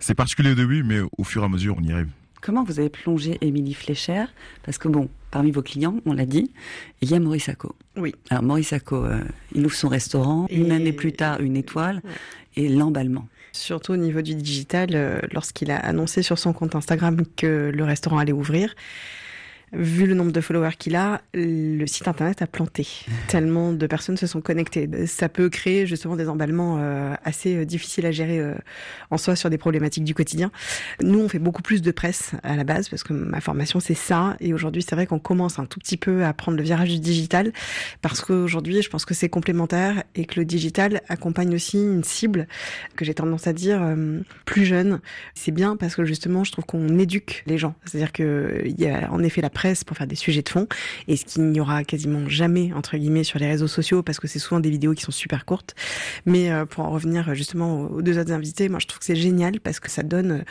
c'est 0.00 0.14
particulier 0.14 0.52
au 0.52 0.54
début, 0.54 0.82
mais 0.82 1.00
au 1.16 1.24
fur 1.24 1.42
et 1.42 1.44
à 1.44 1.48
mesure, 1.48 1.76
on 1.78 1.82
y 1.82 1.92
arrive. 1.92 2.08
Comment 2.40 2.62
vous 2.62 2.78
avez 2.78 2.88
plongé 2.88 3.36
Émilie 3.40 3.74
Flécher 3.74 4.24
Parce 4.62 4.78
que 4.78 4.88
bon, 4.88 5.08
parmi 5.30 5.50
vos 5.50 5.62
clients, 5.62 5.96
on 6.06 6.12
l'a 6.12 6.26
dit, 6.26 6.50
il 7.00 7.10
y 7.10 7.14
a 7.14 7.20
Maurice 7.20 7.44
Sacco. 7.44 7.74
Oui. 7.96 8.14
Alors 8.30 8.44
Maurice 8.44 8.68
Sacco, 8.68 9.04
euh, 9.04 9.20
il 9.54 9.66
ouvre 9.66 9.74
son 9.74 9.88
restaurant, 9.88 10.46
et... 10.48 10.56
une 10.56 10.70
année 10.70 10.92
plus 10.92 11.12
tard, 11.12 11.40
une 11.40 11.56
étoile, 11.56 12.00
ouais. 12.04 12.12
et 12.56 12.68
l'emballement. 12.68 13.26
Surtout 13.52 13.92
au 13.92 13.96
niveau 13.96 14.22
du 14.22 14.34
digital, 14.34 14.90
euh, 14.92 15.20
lorsqu'il 15.32 15.70
a 15.70 15.78
annoncé 15.78 16.22
sur 16.22 16.38
son 16.38 16.52
compte 16.52 16.76
Instagram 16.76 17.22
que 17.36 17.72
le 17.74 17.84
restaurant 17.84 18.18
allait 18.18 18.32
ouvrir, 18.32 18.74
vu 19.72 20.06
le 20.06 20.14
nombre 20.14 20.32
de 20.32 20.40
followers 20.40 20.76
qu'il 20.78 20.96
a, 20.96 21.20
le 21.34 21.86
site 21.86 22.08
internet 22.08 22.42
a 22.42 22.46
planté. 22.46 22.86
Tellement 23.28 23.72
de 23.72 23.86
personnes 23.86 24.16
se 24.16 24.26
sont 24.26 24.40
connectées. 24.40 24.88
Ça 25.06 25.28
peut 25.28 25.48
créer 25.48 25.86
justement 25.86 26.16
des 26.16 26.28
emballements 26.28 26.78
euh, 26.78 27.14
assez 27.24 27.64
difficiles 27.66 28.06
à 28.06 28.12
gérer 28.12 28.38
euh, 28.38 28.54
en 29.10 29.18
soi 29.18 29.36
sur 29.36 29.50
des 29.50 29.58
problématiques 29.58 30.04
du 30.04 30.14
quotidien. 30.14 30.50
Nous, 31.02 31.18
on 31.18 31.28
fait 31.28 31.38
beaucoup 31.38 31.62
plus 31.62 31.82
de 31.82 31.90
presse 31.90 32.32
à 32.42 32.56
la 32.56 32.64
base 32.64 32.88
parce 32.88 33.02
que 33.02 33.12
ma 33.12 33.40
formation 33.40 33.80
c'est 33.80 33.94
ça. 33.94 34.36
Et 34.40 34.54
aujourd'hui, 34.54 34.82
c'est 34.82 34.94
vrai 34.94 35.06
qu'on 35.06 35.18
commence 35.18 35.58
un 35.58 35.66
tout 35.66 35.78
petit 35.78 35.96
peu 35.96 36.24
à 36.24 36.32
prendre 36.32 36.56
le 36.56 36.62
virage 36.62 36.90
du 36.90 37.00
digital 37.00 37.52
parce 38.02 38.20
qu'aujourd'hui, 38.20 38.82
je 38.82 38.88
pense 38.88 39.04
que 39.04 39.14
c'est 39.14 39.28
complémentaire 39.28 40.02
et 40.14 40.24
que 40.24 40.40
le 40.40 40.44
digital 40.44 41.02
accompagne 41.08 41.54
aussi 41.54 41.78
une 41.78 42.04
cible 42.04 42.46
que 42.96 43.04
j'ai 43.04 43.14
tendance 43.14 43.46
à 43.46 43.52
dire 43.52 43.82
euh, 43.82 44.20
plus 44.44 44.64
jeune. 44.64 45.00
C'est 45.34 45.52
bien 45.52 45.76
parce 45.76 45.96
que 45.96 46.04
justement, 46.04 46.44
je 46.44 46.52
trouve 46.52 46.64
qu'on 46.64 46.98
éduque 46.98 47.42
les 47.46 47.58
gens. 47.58 47.74
C'est-à-dire 47.84 48.12
que 48.12 48.62
il 48.64 48.80
y 48.80 48.88
a 48.88 49.10
en 49.12 49.22
effet 49.22 49.40
la 49.40 49.50
pour 49.84 49.96
faire 49.96 50.06
des 50.06 50.16
sujets 50.16 50.42
de 50.42 50.48
fond 50.48 50.68
et 51.08 51.16
ce 51.16 51.24
qu'il 51.24 51.44
n'y 51.50 51.60
aura 51.60 51.82
quasiment 51.84 52.28
jamais 52.28 52.72
entre 52.74 52.96
guillemets 52.96 53.24
sur 53.24 53.38
les 53.38 53.46
réseaux 53.46 53.66
sociaux 53.66 54.02
parce 54.02 54.20
que 54.20 54.28
c'est 54.28 54.38
souvent 54.38 54.60
des 54.60 54.70
vidéos 54.70 54.94
qui 54.94 55.02
sont 55.02 55.12
super 55.12 55.44
courtes. 55.44 55.74
Mais 56.26 56.50
euh, 56.50 56.64
pour 56.64 56.84
en 56.84 56.90
revenir 56.90 57.34
justement 57.34 57.82
aux 57.82 58.02
deux 58.02 58.18
autres 58.18 58.32
invités 58.32 58.68
moi 58.68 58.78
je 58.78 58.86
trouve 58.86 59.00
que 59.00 59.04
c'est 59.04 59.16
génial 59.16 59.60
parce 59.60 59.80
que 59.80 59.90
ça 59.90 60.02
donne 60.02 60.44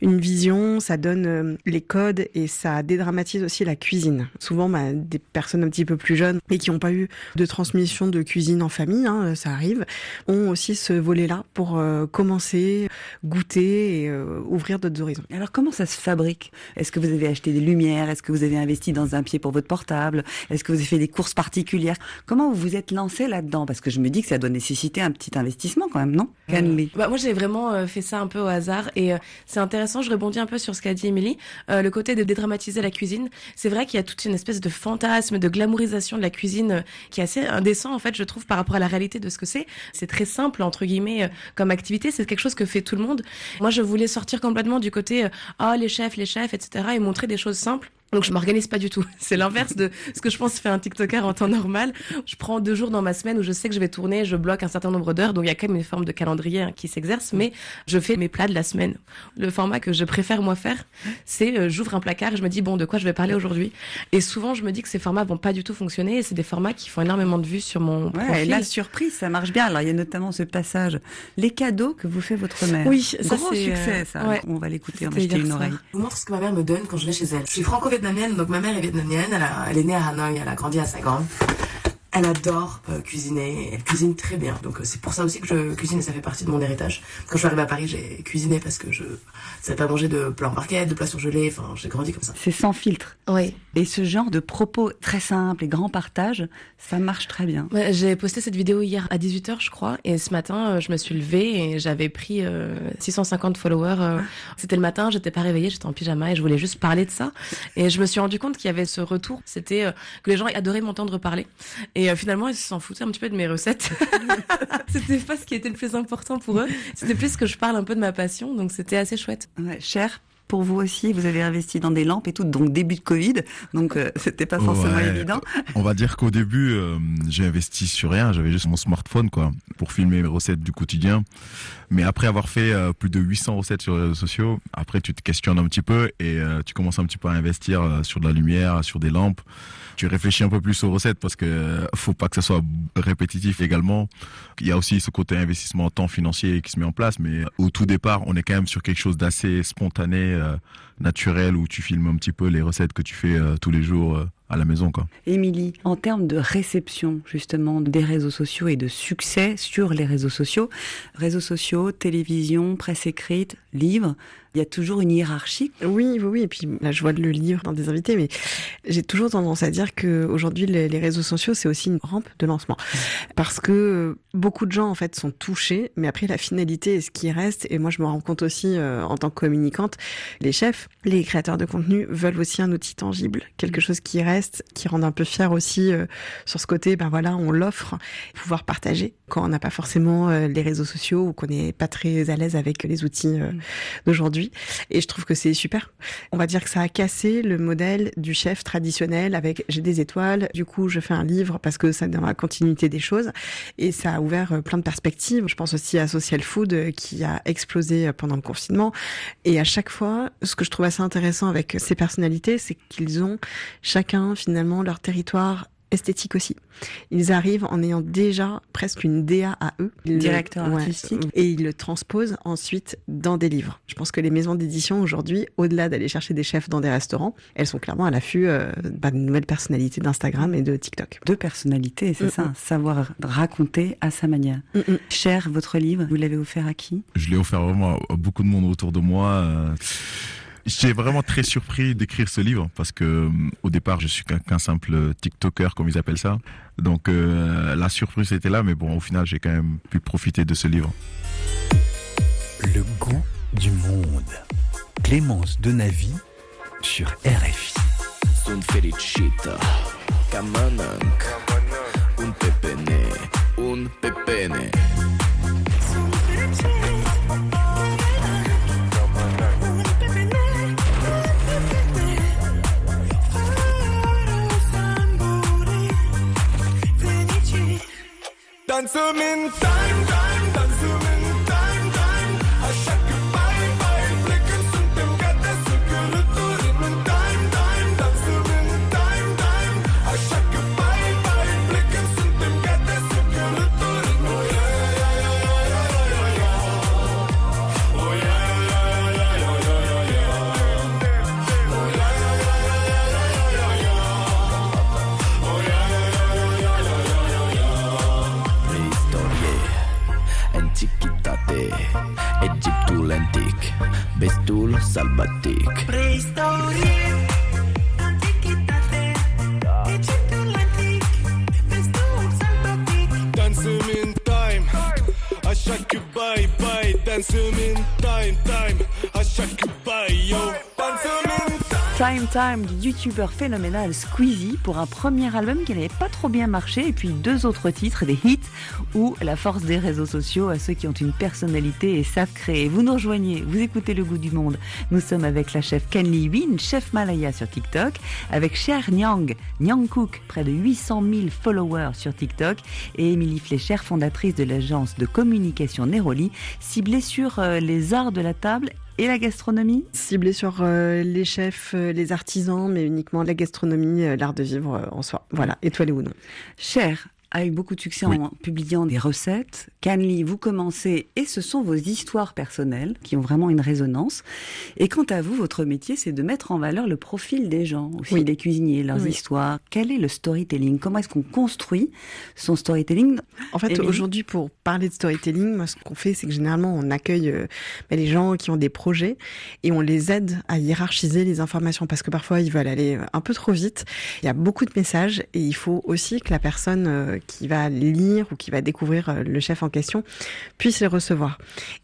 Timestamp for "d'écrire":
241.94-242.28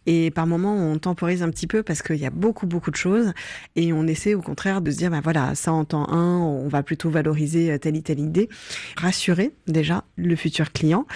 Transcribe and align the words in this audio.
Et 0.06 0.30
par 0.30 0.46
moments, 0.46 0.76
on 0.76 0.98
temporise 0.98 1.42
un 1.42 1.50
petit 1.50 1.66
peu 1.66 1.82
parce 1.82 2.02
qu'il 2.02 2.16
y 2.16 2.26
a 2.26 2.30
beaucoup, 2.30 2.66
beaucoup 2.66 2.90
de 2.90 2.96
choses 2.96 3.32
et 3.76 3.92
on 3.92 4.06
essaie 4.06 4.34
au 4.34 4.42
contraire 4.42 4.80
de 4.80 4.90
se 4.90 4.96
dire, 4.96 5.10
bah 5.10 5.20
voilà, 5.22 5.54
ça 5.54 5.72
en 5.72 5.84
temps 5.84 6.08
un, 6.10 6.38
on 6.38 6.68
va 6.68 6.82
plutôt 6.82 7.10
valoriser 7.10 7.72
euh, 7.72 7.78
telle 7.78 7.96
et 7.96 8.02
telle 8.02 8.20
idée, 8.20 8.48
rassurer 8.96 9.52
déjà 9.66 10.04
le 10.16 10.36
futur 10.36 10.72
client 10.72 11.06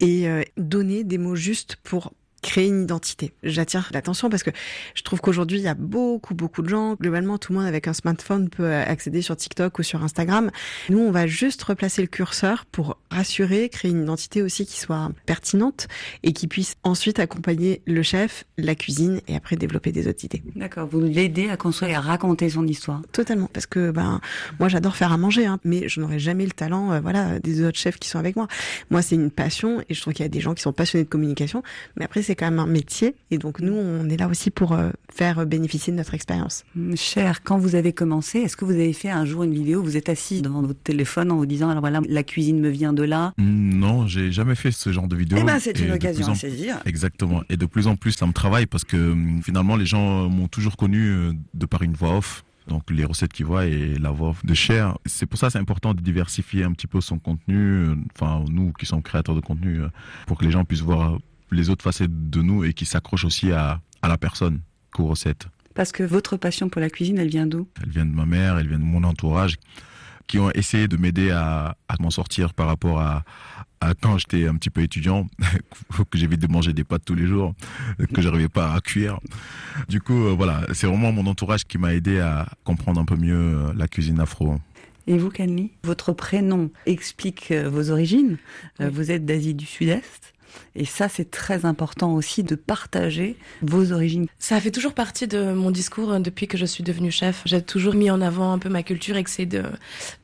et 0.00 0.28
euh, 0.28 0.42
donner 0.56 1.04
des 1.04 1.18
mots 1.18 1.36
justes 1.36 1.76
pour 1.82 2.12
créer 2.42 2.68
une 2.68 2.82
identité. 2.82 3.32
J'attire 3.42 3.90
l'attention 3.92 4.30
parce 4.30 4.42
que 4.42 4.50
je 4.94 5.02
trouve 5.02 5.20
qu'aujourd'hui, 5.20 5.58
il 5.58 5.64
y 5.64 5.68
a 5.68 5.74
beaucoup, 5.74 6.34
beaucoup 6.34 6.62
de 6.62 6.68
gens. 6.68 6.94
Globalement, 6.94 7.38
tout 7.38 7.52
le 7.52 7.58
monde 7.58 7.68
avec 7.68 7.88
un 7.88 7.92
smartphone 7.92 8.48
peut 8.48 8.72
accéder 8.72 9.22
sur 9.22 9.36
TikTok 9.36 9.78
ou 9.78 9.82
sur 9.82 10.02
Instagram. 10.02 10.50
Nous, 10.88 10.98
on 10.98 11.10
va 11.10 11.26
juste 11.26 11.62
replacer 11.62 12.02
le 12.02 12.08
curseur 12.08 12.64
pour 12.66 12.98
rassurer, 13.10 13.68
créer 13.68 13.90
une 13.90 14.02
identité 14.02 14.42
aussi 14.42 14.66
qui 14.66 14.78
soit 14.78 15.10
pertinente 15.24 15.88
et 16.22 16.32
qui 16.32 16.46
puisse 16.46 16.76
ensuite 16.84 17.18
accompagner 17.18 17.82
le 17.86 18.02
chef, 18.02 18.44
la 18.58 18.74
cuisine 18.74 19.20
et 19.28 19.36
après 19.36 19.56
développer 19.56 19.92
des 19.92 20.06
autres 20.08 20.24
idées. 20.24 20.42
D'accord, 20.54 20.86
vous 20.86 21.00
l'aidez 21.00 21.48
à 21.48 21.56
construire 21.56 21.92
et 21.92 21.94
à 21.94 22.00
raconter 22.00 22.50
son 22.50 22.66
histoire. 22.66 23.02
Totalement, 23.12 23.48
parce 23.52 23.66
que 23.66 23.90
ben 23.90 24.20
moi 24.58 24.68
j'adore 24.68 24.96
faire 24.96 25.12
à 25.12 25.16
manger, 25.16 25.46
hein, 25.46 25.58
mais 25.64 25.88
je 25.88 26.00
n'aurais 26.00 26.18
jamais 26.18 26.44
le 26.44 26.52
talent, 26.52 26.92
euh, 26.92 27.00
voilà, 27.00 27.38
des 27.38 27.64
autres 27.64 27.78
chefs 27.78 27.98
qui 27.98 28.08
sont 28.08 28.18
avec 28.18 28.36
moi. 28.36 28.48
Moi 28.90 29.02
c'est 29.02 29.14
une 29.14 29.30
passion 29.30 29.82
et 29.88 29.94
je 29.94 30.00
trouve 30.00 30.12
qu'il 30.12 30.24
y 30.24 30.26
a 30.26 30.30
des 30.30 30.40
gens 30.40 30.54
qui 30.54 30.62
sont 30.62 30.72
passionnés 30.72 31.04
de 31.04 31.08
communication, 31.08 31.62
mais 31.96 32.04
après 32.04 32.22
c'est 32.26 32.34
quand 32.36 32.46
même 32.50 32.58
un 32.58 32.66
métier 32.66 33.14
et 33.30 33.38
donc 33.38 33.60
nous 33.60 33.72
on 33.74 34.08
est 34.08 34.16
là 34.16 34.28
aussi 34.28 34.50
pour 34.50 34.72
euh, 34.72 34.90
faire 35.12 35.46
bénéficier 35.46 35.92
de 35.92 35.96
notre 35.98 36.14
expérience. 36.14 36.64
Cher, 36.94 37.42
quand 37.42 37.58
vous 37.58 37.74
avez 37.74 37.92
commencé, 37.92 38.40
est-ce 38.40 38.56
que 38.56 38.64
vous 38.64 38.72
avez 38.72 38.92
fait 38.92 39.08
un 39.10 39.24
jour 39.24 39.42
une 39.44 39.54
vidéo 39.54 39.80
où 39.80 39.84
vous 39.84 39.96
êtes 39.96 40.08
assis 40.08 40.42
devant 40.42 40.62
votre 40.62 40.80
téléphone 40.82 41.30
en 41.32 41.36
vous 41.36 41.46
disant 41.46 41.68
alors 41.70 41.80
voilà 41.80 42.00
la 42.08 42.22
cuisine 42.22 42.60
me 42.60 42.68
vient 42.68 42.92
de 42.92 43.02
là? 43.02 43.32
Mm, 43.38 43.78
Non, 43.78 44.06
j'ai 44.06 44.30
jamais 44.32 44.54
fait 44.54 44.70
ce 44.72 44.92
genre 44.92 45.08
de 45.08 45.16
vidéo. 45.16 45.38
Eh 45.40 45.44
ben 45.44 45.58
c'est 45.58 45.78
une 45.78 45.92
occasion 45.92 46.28
à 46.28 46.34
saisir. 46.34 46.80
Exactement. 46.86 47.42
Et 47.48 47.56
de 47.56 47.66
plus 47.66 47.86
en 47.86 47.96
plus, 47.96 48.12
ça 48.12 48.26
me 48.26 48.32
travaille 48.32 48.66
parce 48.66 48.84
que 48.84 48.96
hum, 49.12 49.40
finalement, 49.42 49.76
les 49.76 49.86
gens 49.86 50.28
m'ont 50.28 50.48
toujours 50.48 50.76
connu 50.76 51.06
euh, 51.08 51.32
de 51.54 51.66
par 51.66 51.82
une 51.82 51.94
voix 51.94 52.16
off. 52.18 52.42
Donc 52.68 52.82
les 52.90 53.04
recettes 53.04 53.32
qu'ils 53.32 53.46
voient 53.46 53.66
et 53.66 53.94
la 53.96 54.10
voix 54.10 54.30
off 54.30 54.44
de 54.44 54.52
Cher. 54.54 54.98
C'est 55.06 55.26
pour 55.26 55.38
ça 55.38 55.46
que 55.46 55.52
c'est 55.52 55.58
important 55.60 55.94
de 55.94 56.00
diversifier 56.00 56.64
un 56.64 56.72
petit 56.72 56.88
peu 56.88 57.00
son 57.00 57.18
contenu. 57.18 57.56
euh, 57.56 57.94
Enfin, 58.14 58.44
nous 58.50 58.72
qui 58.72 58.86
sommes 58.86 59.02
créateurs 59.02 59.36
de 59.36 59.40
contenu, 59.40 59.80
euh, 59.82 59.88
pour 60.26 60.36
que 60.36 60.44
les 60.44 60.50
gens 60.50 60.64
puissent 60.64 60.80
voir 60.82 61.18
les 61.50 61.70
autres 61.70 61.82
facettes 61.82 62.30
de 62.30 62.42
nous 62.42 62.64
et 62.64 62.72
qui 62.72 62.86
s'accrochent 62.86 63.24
aussi 63.24 63.52
à, 63.52 63.80
à 64.02 64.08
la 64.08 64.18
personne 64.18 64.60
qu'aux 64.92 65.06
recettes. 65.06 65.46
Parce 65.74 65.92
que 65.92 66.02
votre 66.02 66.36
passion 66.36 66.68
pour 66.68 66.80
la 66.80 66.88
cuisine, 66.90 67.18
elle 67.18 67.28
vient 67.28 67.46
d'où? 67.46 67.68
Elle 67.82 67.90
vient 67.90 68.06
de 68.06 68.14
ma 68.14 68.24
mère, 68.24 68.58
elle 68.58 68.68
vient 68.68 68.78
de 68.78 68.84
mon 68.84 69.04
entourage, 69.04 69.56
qui 70.26 70.38
ont 70.38 70.50
essayé 70.52 70.88
de 70.88 70.96
m'aider 70.96 71.30
à, 71.30 71.76
à 71.88 71.94
m'en 72.00 72.10
sortir 72.10 72.54
par 72.54 72.66
rapport 72.66 72.98
à, 73.00 73.24
à 73.80 73.94
quand 73.94 74.18
j'étais 74.18 74.46
un 74.46 74.54
petit 74.54 74.70
peu 74.70 74.82
étudiant, 74.82 75.26
que 76.10 76.18
j'évite 76.18 76.40
de 76.40 76.46
manger 76.46 76.72
des 76.72 76.84
pâtes 76.84 77.04
tous 77.04 77.14
les 77.14 77.26
jours, 77.26 77.54
que 78.14 78.22
j'arrivais 78.22 78.48
pas 78.48 78.72
à 78.72 78.80
cuire. 78.80 79.20
Du 79.88 80.00
coup, 80.00 80.26
euh, 80.26 80.34
voilà, 80.34 80.62
c'est 80.72 80.86
vraiment 80.86 81.12
mon 81.12 81.26
entourage 81.26 81.64
qui 81.64 81.78
m'a 81.78 81.94
aidé 81.94 82.20
à 82.20 82.46
comprendre 82.64 83.00
un 83.00 83.04
peu 83.04 83.16
mieux 83.16 83.34
euh, 83.34 83.72
la 83.76 83.86
cuisine 83.88 84.20
afro. 84.20 84.56
Et 85.06 85.18
vous, 85.18 85.30
Canly 85.30 85.72
Votre 85.84 86.12
prénom 86.12 86.70
explique 86.86 87.50
euh, 87.52 87.68
vos 87.68 87.90
origines. 87.90 88.38
Oui. 88.80 88.86
Vous 88.90 89.10
êtes 89.10 89.24
d'Asie 89.24 89.54
du 89.54 89.66
Sud-Est. 89.66 90.32
Et 90.76 90.84
ça, 90.84 91.08
c'est 91.08 91.30
très 91.30 91.64
important 91.64 92.12
aussi 92.14 92.42
de 92.42 92.54
partager 92.54 93.36
vos 93.62 93.92
origines. 93.92 94.26
Ça 94.38 94.60
fait 94.60 94.70
toujours 94.70 94.92
partie 94.92 95.26
de 95.26 95.52
mon 95.52 95.70
discours 95.70 96.12
euh, 96.12 96.18
depuis 96.18 96.46
que 96.46 96.58
je 96.58 96.66
suis 96.66 96.84
devenue 96.84 97.10
chef. 97.10 97.42
J'ai 97.46 97.62
toujours 97.62 97.94
mis 97.94 98.10
en 98.10 98.20
avant 98.20 98.52
un 98.52 98.58
peu 98.58 98.68
ma 98.68 98.82
culture 98.82 99.16
et 99.16 99.24
que 99.24 99.30
c'est 99.30 99.48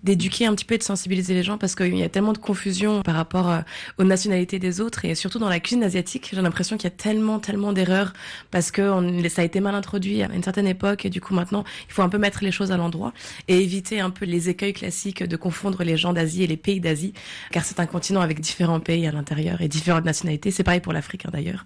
d'éduquer 0.02 0.46
un 0.46 0.54
petit 0.54 0.66
peu 0.66 0.74
et 0.74 0.78
de 0.78 0.82
sensibiliser 0.82 1.32
les 1.32 1.42
gens 1.42 1.56
parce 1.56 1.74
qu'il 1.74 1.96
y 1.96 2.02
a 2.02 2.08
tellement 2.10 2.34
de 2.34 2.38
confusion 2.38 3.02
par 3.02 3.14
rapport 3.14 3.48
euh, 3.48 3.60
aux 3.98 4.04
nationalités 4.04 4.58
des 4.58 4.80
autres 4.80 5.06
et 5.06 5.14
surtout 5.14 5.38
dans 5.38 5.48
la 5.48 5.58
cuisine 5.58 5.84
asiatique. 5.84 6.30
J'ai 6.32 6.42
l'impression 6.42 6.76
qu'il 6.76 6.84
y 6.84 6.92
a 6.92 6.96
tellement 6.96 7.38
tellement 7.38 7.72
d'erreurs 7.72 8.12
parce 8.50 8.70
que 8.70 8.82
ça 9.28 9.42
a 9.42 9.44
été 9.44 9.60
mal 9.60 9.74
introduit 9.74 10.22
à 10.22 10.30
une 10.32 10.42
certaine 10.42 10.66
époque 10.66 11.06
et 11.06 11.10
du 11.10 11.20
coup 11.20 11.34
maintenant 11.34 11.64
il 11.88 11.92
faut 11.92 12.02
un 12.02 12.08
peu 12.08 12.18
mettre 12.18 12.44
les 12.44 12.52
choses 12.52 12.72
à 12.72 12.76
l'endroit 12.76 13.12
et 13.48 13.62
éviter 13.62 14.00
un 14.00 14.10
peu 14.10 14.26
les 14.26 14.50
écueils 14.50 14.74
classiques 14.74 15.22
de 15.22 15.36
confondre 15.36 15.82
les 15.82 15.96
gens 15.96 16.12
d'Asie 16.12 16.42
et 16.42 16.46
les 16.46 16.56
pays 16.56 16.80
d'Asie 16.80 17.14
car 17.50 17.64
c'est 17.64 17.80
un 17.80 17.86
continent 17.86 18.20
avec 18.20 18.40
différents 18.40 18.80
pays 18.80 19.06
à 19.06 19.12
l'intérieur 19.12 19.60
et 19.62 19.68
différentes 19.68 20.04
nationalités. 20.04 20.41
C'est 20.50 20.64
pareil 20.64 20.80
pour 20.80 20.92
l'Afrique 20.92 21.26
hein, 21.26 21.30
d'ailleurs. 21.32 21.64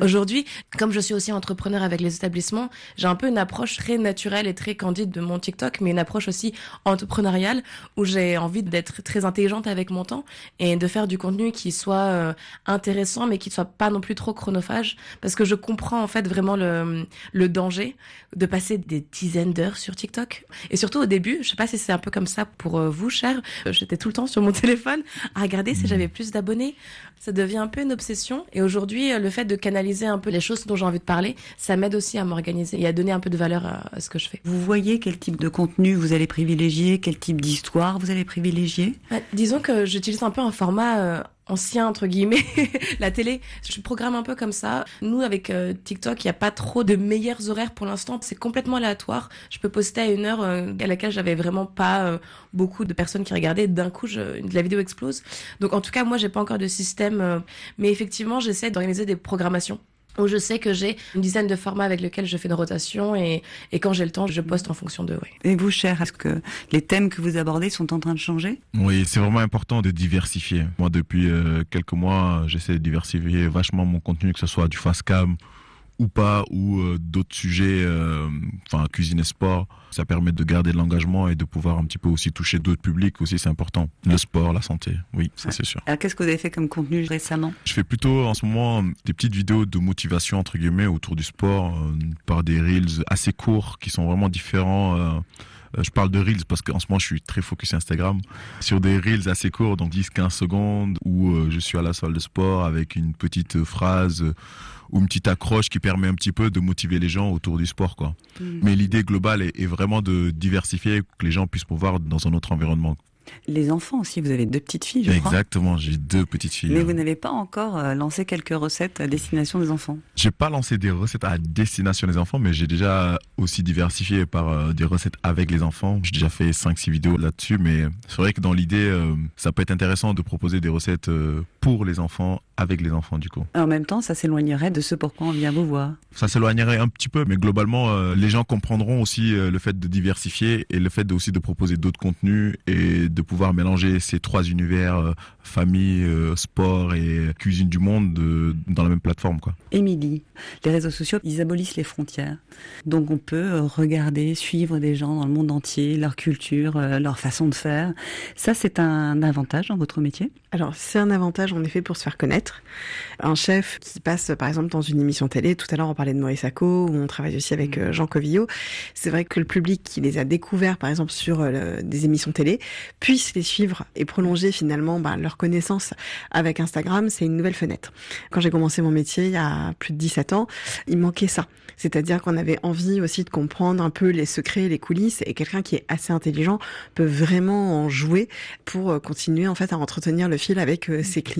Aujourd'hui, 0.00 0.44
comme 0.76 0.92
je 0.92 1.00
suis 1.00 1.14
aussi 1.14 1.32
entrepreneur 1.32 1.82
avec 1.82 2.00
les 2.00 2.16
établissements, 2.16 2.70
j'ai 2.96 3.06
un 3.06 3.14
peu 3.14 3.28
une 3.28 3.38
approche 3.38 3.76
très 3.76 3.98
naturelle 3.98 4.46
et 4.46 4.54
très 4.54 4.74
candide 4.74 5.10
de 5.10 5.20
mon 5.20 5.38
TikTok, 5.38 5.80
mais 5.80 5.90
une 5.90 5.98
approche 5.98 6.28
aussi 6.28 6.52
entrepreneuriale 6.84 7.62
où 7.96 8.04
j'ai 8.04 8.36
envie 8.36 8.62
d'être 8.62 9.02
très 9.02 9.24
intelligente 9.24 9.66
avec 9.66 9.90
mon 9.90 10.04
temps 10.04 10.24
et 10.58 10.76
de 10.76 10.86
faire 10.88 11.06
du 11.06 11.18
contenu 11.18 11.52
qui 11.52 11.72
soit 11.72 11.94
euh, 11.96 12.32
intéressant, 12.66 13.26
mais 13.26 13.38
qui 13.38 13.50
soit 13.50 13.64
pas 13.64 13.90
non 13.90 14.00
plus 14.00 14.14
trop 14.14 14.32
chronophage, 14.32 14.96
parce 15.20 15.34
que 15.34 15.44
je 15.44 15.54
comprends 15.54 16.02
en 16.02 16.06
fait 16.06 16.26
vraiment 16.26 16.56
le, 16.56 17.06
le 17.32 17.48
danger 17.48 17.96
de 18.36 18.46
passer 18.46 18.78
des 18.78 19.04
dizaines 19.12 19.52
d'heures 19.52 19.76
sur 19.76 19.96
TikTok. 19.96 20.44
Et 20.70 20.76
surtout 20.76 21.00
au 21.00 21.06
début, 21.06 21.38
je 21.42 21.50
sais 21.50 21.56
pas 21.56 21.66
si 21.66 21.78
c'est 21.78 21.92
un 21.92 21.98
peu 21.98 22.10
comme 22.10 22.26
ça 22.26 22.44
pour 22.44 22.78
euh, 22.78 22.90
vous, 22.90 23.10
cher, 23.10 23.40
euh, 23.66 23.72
j'étais 23.72 23.96
tout 23.96 24.08
le 24.08 24.14
temps 24.14 24.26
sur 24.26 24.42
mon 24.42 24.52
téléphone 24.62 25.02
à 25.34 25.42
regarder 25.42 25.74
si 25.74 25.86
j'avais 25.86 26.08
plus 26.08 26.30
d'abonnés. 26.30 26.74
Ça 27.18 27.32
devient 27.32 27.58
un 27.58 27.68
peu 27.68 27.80
une 27.82 27.92
obsession. 27.92 28.07
Et 28.52 28.62
aujourd'hui, 28.62 29.12
euh, 29.12 29.18
le 29.18 29.30
fait 29.30 29.44
de 29.44 29.56
canaliser 29.56 30.06
un 30.06 30.18
peu 30.18 30.30
les 30.30 30.40
choses 30.40 30.66
dont 30.66 30.76
j'ai 30.76 30.84
envie 30.84 30.98
de 30.98 31.04
parler, 31.04 31.36
ça 31.56 31.76
m'aide 31.76 31.94
aussi 31.94 32.18
à 32.18 32.24
m'organiser 32.24 32.80
et 32.80 32.86
à 32.86 32.92
donner 32.92 33.12
un 33.12 33.20
peu 33.20 33.30
de 33.30 33.36
valeur 33.36 33.66
à, 33.66 34.00
ce 34.00 34.08
que 34.08 34.18
je 34.18 34.28
fais. 34.28 34.40
Vous 34.44 34.60
voyez 34.60 34.98
quel 34.98 35.18
type 35.18 35.40
de 35.40 35.48
contenu 35.48 35.94
vous 35.94 36.12
allez 36.12 36.26
privilégier, 36.26 37.00
quel 37.00 37.18
type 37.18 37.40
d'histoire 37.40 37.98
vous 37.98 38.10
allez 38.10 38.24
privilégier? 38.24 38.94
Ouais, 39.10 39.22
disons 39.32 39.60
que 39.60 39.84
j'utilise 39.84 40.22
un 40.22 40.30
peu 40.30 40.40
un 40.40 40.52
format 40.52 40.98
euh, 40.98 41.22
ancien 41.48 41.86
entre 41.86 42.06
guillemets, 42.06 42.44
la 43.00 43.10
télé. 43.10 43.40
Je 43.68 43.80
programme 43.80 44.14
un 44.14 44.22
peu 44.22 44.34
comme 44.34 44.52
ça. 44.52 44.84
Nous 45.02 45.20
avec 45.20 45.50
euh, 45.50 45.72
TikTok, 45.72 46.24
il 46.24 46.26
n'y 46.26 46.30
a 46.30 46.34
pas 46.34 46.50
trop 46.50 46.84
de 46.84 46.96
meilleurs 46.96 47.50
horaires 47.50 47.72
pour 47.72 47.86
l'instant. 47.86 48.18
C'est 48.22 48.38
complètement 48.38 48.76
aléatoire. 48.76 49.28
Je 49.50 49.58
peux 49.58 49.68
poster 49.68 50.00
à 50.00 50.06
une 50.06 50.24
heure 50.24 50.42
euh, 50.42 50.72
à 50.80 50.86
laquelle 50.86 51.12
j'avais 51.12 51.34
vraiment 51.34 51.66
pas 51.66 52.04
euh, 52.04 52.18
beaucoup 52.52 52.84
de 52.84 52.92
personnes 52.92 53.24
qui 53.24 53.34
regardaient. 53.34 53.66
D'un 53.66 53.90
coup, 53.90 54.06
je, 54.06 54.40
la 54.52 54.62
vidéo 54.62 54.78
explose. 54.78 55.22
Donc 55.60 55.72
en 55.72 55.80
tout 55.80 55.90
cas, 55.90 56.04
moi, 56.04 56.16
j'ai 56.16 56.28
pas 56.28 56.40
encore 56.40 56.58
de 56.58 56.66
système, 56.66 57.42
mais 57.78 57.90
effectivement, 57.90 58.40
j'essaie 58.40 58.70
d'organiser 58.70 59.06
des 59.06 59.16
programmations 59.16 59.78
où 60.18 60.26
je 60.26 60.36
sais 60.36 60.58
que 60.58 60.72
j'ai 60.72 60.96
une 61.14 61.20
dizaine 61.20 61.46
de 61.46 61.56
formats 61.56 61.84
avec 61.84 62.00
lesquels 62.00 62.26
je 62.26 62.36
fais 62.36 62.48
une 62.48 62.54
rotation 62.54 63.14
et, 63.14 63.42
et 63.72 63.80
quand 63.80 63.92
j'ai 63.92 64.04
le 64.04 64.10
temps, 64.10 64.26
je 64.26 64.40
poste 64.40 64.70
en 64.70 64.74
fonction 64.74 65.04
d'eux. 65.04 65.18
Ouais. 65.22 65.50
Et 65.50 65.56
vous, 65.56 65.70
cher, 65.70 66.00
est-ce 66.02 66.12
que 66.12 66.40
les 66.72 66.82
thèmes 66.82 67.08
que 67.08 67.20
vous 67.20 67.36
abordez 67.36 67.70
sont 67.70 67.92
en 67.92 68.00
train 68.00 68.14
de 68.14 68.18
changer? 68.18 68.60
Oui, 68.74 69.04
c'est 69.06 69.20
vraiment 69.20 69.38
important 69.40 69.82
de 69.82 69.90
diversifier. 69.90 70.64
Moi, 70.78 70.90
depuis 70.90 71.28
euh, 71.28 71.62
quelques 71.70 71.92
mois, 71.92 72.44
j'essaie 72.46 72.74
de 72.74 72.78
diversifier 72.78 73.48
vachement 73.48 73.84
mon 73.84 74.00
contenu, 74.00 74.32
que 74.32 74.40
ce 74.40 74.46
soit 74.46 74.68
du 74.68 74.76
fast 74.76 75.02
cam 75.02 75.36
ou 75.98 76.08
pas, 76.08 76.44
ou 76.50 76.78
euh, 76.80 76.96
d'autres 77.00 77.34
sujets, 77.34 77.82
euh, 77.84 78.28
enfin 78.70 78.86
cuisine 78.92 79.18
et 79.20 79.24
sport. 79.24 79.66
Ça 79.90 80.04
permet 80.04 80.32
de 80.32 80.44
garder 80.44 80.70
de 80.72 80.76
l'engagement 80.76 81.28
et 81.28 81.34
de 81.34 81.44
pouvoir 81.44 81.78
un 81.78 81.84
petit 81.84 81.98
peu 81.98 82.08
aussi 82.08 82.30
toucher 82.30 82.58
d'autres 82.58 82.82
publics 82.82 83.20
aussi, 83.20 83.38
c'est 83.38 83.48
important. 83.48 83.88
Le 84.06 84.16
sport, 84.18 84.52
la 84.52 84.62
santé, 84.62 84.92
oui, 85.14 85.30
ça 85.34 85.48
Ouais. 85.48 85.54
c'est 85.56 85.64
sûr. 85.64 85.80
Alors, 85.86 85.98
qu'est-ce 85.98 86.14
que 86.14 86.22
vous 86.22 86.28
avez 86.28 86.38
fait 86.38 86.50
comme 86.50 86.68
contenu 86.68 87.04
récemment? 87.06 87.52
Je 87.64 87.72
fais 87.72 87.84
plutôt 87.84 88.26
en 88.26 88.34
ce 88.34 88.44
moment 88.46 88.82
des 89.04 89.12
petites 89.12 89.34
vidéos 89.34 89.66
de 89.66 89.78
motivation 89.78 90.38
entre 90.38 90.58
guillemets 90.58 90.86
autour 90.86 91.16
du 91.16 91.22
sport 91.24 91.76
euh, 91.78 91.92
par 92.26 92.44
des 92.44 92.60
reels 92.60 93.02
assez 93.08 93.32
courts 93.32 93.78
qui 93.78 93.90
sont 93.90 94.06
vraiment 94.06 94.28
différents. 94.28 95.22
Euh, 95.76 95.82
je 95.82 95.90
parle 95.90 96.10
de 96.10 96.18
reels 96.18 96.44
parce 96.46 96.62
qu'en 96.62 96.78
ce 96.78 96.86
moment 96.88 96.98
je 96.98 97.06
suis 97.06 97.20
très 97.20 97.42
focus 97.42 97.74
Instagram 97.74 98.20
sur 98.60 98.80
des 98.80 98.98
reels 98.98 99.28
assez 99.28 99.50
courts 99.50 99.76
donc 99.76 99.92
10-15 99.92 100.30
secondes 100.30 100.98
où 101.04 101.30
euh, 101.30 101.50
je 101.50 101.58
suis 101.58 101.78
à 101.78 101.82
la 101.82 101.92
salle 101.92 102.12
de 102.12 102.20
sport 102.20 102.64
avec 102.64 102.96
une 102.96 103.14
petite 103.14 103.56
euh, 103.56 103.64
phrase 103.64 104.24
ou 104.90 105.00
une 105.00 105.06
petite 105.06 105.28
accroche 105.28 105.68
qui 105.68 105.80
permet 105.80 106.08
un 106.08 106.14
petit 106.14 106.32
peu 106.32 106.50
de 106.50 106.60
motiver 106.60 106.98
les 106.98 107.08
gens 107.08 107.30
autour 107.30 107.58
du 107.58 107.66
sport 107.66 107.96
quoi. 107.96 108.14
Mais 108.40 108.74
l'idée 108.74 109.02
globale 109.02 109.42
est, 109.42 109.60
est 109.60 109.66
vraiment 109.66 110.00
de 110.00 110.30
diversifier 110.30 111.02
que 111.18 111.26
les 111.26 111.32
gens 111.32 111.46
puissent 111.46 111.68
me 111.70 111.76
voir 111.76 112.00
dans 112.00 112.26
un 112.26 112.32
autre 112.32 112.52
environnement. 112.52 112.96
Les 113.46 113.70
enfants 113.70 114.00
aussi, 114.00 114.20
vous 114.20 114.30
avez 114.30 114.46
deux 114.46 114.60
petites 114.60 114.84
filles, 114.84 115.04
je 115.04 115.18
crois. 115.18 115.30
Exactement, 115.30 115.76
j'ai 115.76 115.96
deux 115.96 116.26
petites 116.26 116.52
filles. 116.52 116.70
Mais 116.70 116.82
vous 116.82 116.92
n'avez 116.92 117.16
pas 117.16 117.30
encore 117.30 117.76
euh, 117.76 117.94
lancé 117.94 118.24
quelques 118.24 118.54
recettes 118.54 119.00
à 119.00 119.06
destination 119.06 119.58
des 119.58 119.70
enfants? 119.70 119.98
J'ai 120.16 120.30
pas 120.30 120.50
lancé 120.50 120.78
des 120.78 120.90
recettes 120.90 121.24
à 121.24 121.38
destination 121.38 122.06
des 122.06 122.18
enfants, 122.18 122.38
mais 122.38 122.52
j'ai 122.52 122.66
déjà 122.66 123.18
aussi 123.36 123.62
diversifié 123.62 124.26
par 124.26 124.48
euh, 124.48 124.72
des 124.72 124.84
recettes 124.84 125.14
avec 125.22 125.50
les 125.50 125.62
enfants. 125.62 126.00
J'ai 126.02 126.12
déjà 126.12 126.28
fait 126.28 126.50
5-6 126.50 126.90
vidéos 126.90 127.16
là-dessus, 127.16 127.58
mais 127.58 127.86
c'est 128.06 128.16
vrai 128.16 128.32
que 128.32 128.40
dans 128.40 128.52
l'idée, 128.52 128.88
euh, 128.88 129.14
ça 129.36 129.52
peut 129.52 129.62
être 129.62 129.70
intéressant 129.70 130.14
de 130.14 130.22
proposer 130.22 130.60
des 130.60 130.68
recettes 130.68 131.10
pour 131.60 131.84
les 131.84 131.98
enfants, 131.98 132.40
avec 132.56 132.80
les 132.80 132.90
enfants 132.92 133.18
du 133.18 133.28
coup. 133.28 133.44
En 133.54 133.66
même 133.66 133.84
temps, 133.84 134.00
ça 134.00 134.14
s'éloignerait 134.14 134.70
de 134.70 134.80
ce 134.80 134.94
pourquoi 134.94 135.28
on 135.28 135.30
vient 135.32 135.50
vous 135.52 135.66
voir. 135.66 135.94
Ça 136.12 136.28
s'éloignerait 136.28 136.78
un 136.78 136.88
petit 136.88 137.08
peu, 137.08 137.24
mais 137.26 137.36
globalement, 137.36 137.90
euh, 137.90 138.14
les 138.14 138.30
gens 138.30 138.44
comprendront 138.44 139.02
aussi 139.02 139.34
euh, 139.34 139.50
le 139.50 139.58
fait 139.58 139.78
de 139.78 139.88
diversifier 139.88 140.66
et 140.70 140.78
le 140.78 140.88
fait 140.88 141.04
de, 141.04 141.14
aussi 141.14 141.32
de 141.32 141.38
proposer 141.38 141.76
d'autres 141.76 141.98
contenus 141.98 142.54
et 142.66 143.08
de 143.08 143.22
pouvoir 143.22 143.54
mélanger 143.54 144.00
ces 144.00 144.20
trois 144.20 144.42
univers, 144.44 144.96
euh, 144.96 145.12
famille, 145.42 146.04
euh, 146.04 146.36
sport 146.36 146.94
et 146.94 147.28
cuisine 147.38 147.68
du 147.68 147.78
monde, 147.78 148.14
de- 148.14 148.54
dans 148.68 148.82
la 148.82 148.88
même 148.88 149.00
plateforme. 149.00 149.40
quoi. 149.40 149.54
Émilie, 149.72 150.22
les 150.64 150.70
réseaux 150.70 150.90
sociaux, 150.90 151.18
ils 151.24 151.40
abolissent 151.40 151.76
les 151.76 151.84
frontières. 151.84 152.36
Donc 152.86 153.10
on 153.10 153.18
peut 153.18 153.60
regarder, 153.60 154.34
suivre 154.34 154.78
des 154.78 154.94
gens 154.94 155.16
dans 155.16 155.26
le 155.26 155.32
monde 155.32 155.50
entier, 155.50 155.96
leur 155.96 156.16
culture, 156.16 156.76
euh, 156.76 156.98
leur 156.98 157.18
façon 157.18 157.46
de 157.48 157.54
faire. 157.54 157.92
Ça, 158.36 158.54
c'est 158.54 158.78
un 158.78 159.22
avantage 159.22 159.68
dans 159.68 159.76
votre 159.76 160.00
métier? 160.00 160.30
Alors, 160.50 160.74
c'est 160.74 160.98
un 160.98 161.10
avantage, 161.10 161.52
est 161.64 161.68
fait 161.68 161.82
pour 161.82 161.96
se 161.96 162.02
faire 162.02 162.16
connaître. 162.16 162.62
Un 163.20 163.34
chef 163.34 163.78
qui 163.80 164.00
passe, 164.00 164.30
par 164.38 164.48
exemple, 164.48 164.68
dans 164.68 164.80
une 164.80 165.00
émission 165.00 165.28
télé, 165.28 165.56
tout 165.56 165.66
à 165.70 165.76
l'heure 165.76 165.88
on 165.88 165.94
parlait 165.94 166.14
de 166.14 166.20
Maurice 166.20 166.40
Sacco, 166.40 166.86
où 166.88 166.94
on 166.94 167.06
travaille 167.06 167.36
aussi 167.36 167.52
avec 167.54 167.78
euh, 167.78 167.92
Jean 167.92 168.06
Covillo, 168.06 168.46
c'est 168.94 169.10
vrai 169.10 169.24
que 169.24 169.40
le 169.40 169.46
public 169.46 169.82
qui 169.84 170.00
les 170.00 170.18
a 170.18 170.24
découverts, 170.24 170.76
par 170.76 170.90
exemple, 170.90 171.10
sur 171.12 171.40
euh, 171.40 171.76
le- 171.78 171.82
des 171.82 172.04
émissions 172.04 172.32
télé, 172.32 172.58
puisse 173.00 173.34
les 173.34 173.42
suivre 173.42 173.84
et 173.96 174.04
prolonger 174.04 174.52
finalement 174.52 175.00
bah, 175.00 175.16
leur 175.16 175.36
connaissance 175.36 175.94
avec 176.30 176.60
Instagram, 176.60 177.10
c'est 177.10 177.24
une 177.24 177.36
nouvelle 177.36 177.54
fenêtre. 177.54 177.92
Quand 178.30 178.40
j'ai 178.40 178.50
commencé 178.50 178.82
mon 178.82 178.90
métier 178.90 179.26
il 179.26 179.32
y 179.32 179.36
a 179.36 179.74
plus 179.78 179.92
de 179.92 179.98
17 179.98 180.32
ans, 180.32 180.46
il 180.86 180.98
manquait 180.98 181.26
ça. 181.28 181.46
C'est-à-dire 181.80 182.20
qu'on 182.22 182.36
avait 182.36 182.58
envie 182.64 183.00
aussi 183.00 183.22
de 183.22 183.30
comprendre 183.30 183.84
un 183.84 183.90
peu 183.90 184.08
les 184.08 184.26
secrets, 184.26 184.68
les 184.68 184.80
coulisses, 184.80 185.22
et 185.26 185.32
quelqu'un 185.32 185.62
qui 185.62 185.76
est 185.76 185.84
assez 185.86 186.12
intelligent 186.12 186.58
peut 186.96 187.04
vraiment 187.04 187.84
en 187.84 187.88
jouer 187.88 188.28
pour 188.64 188.90
euh, 188.90 188.98
continuer 188.98 189.46
en 189.46 189.54
fait 189.54 189.72
à 189.72 189.78
entretenir 189.78 190.28
le 190.28 190.36
fil 190.38 190.58
avec 190.58 190.90
ses 191.04 191.22
clients 191.22 191.37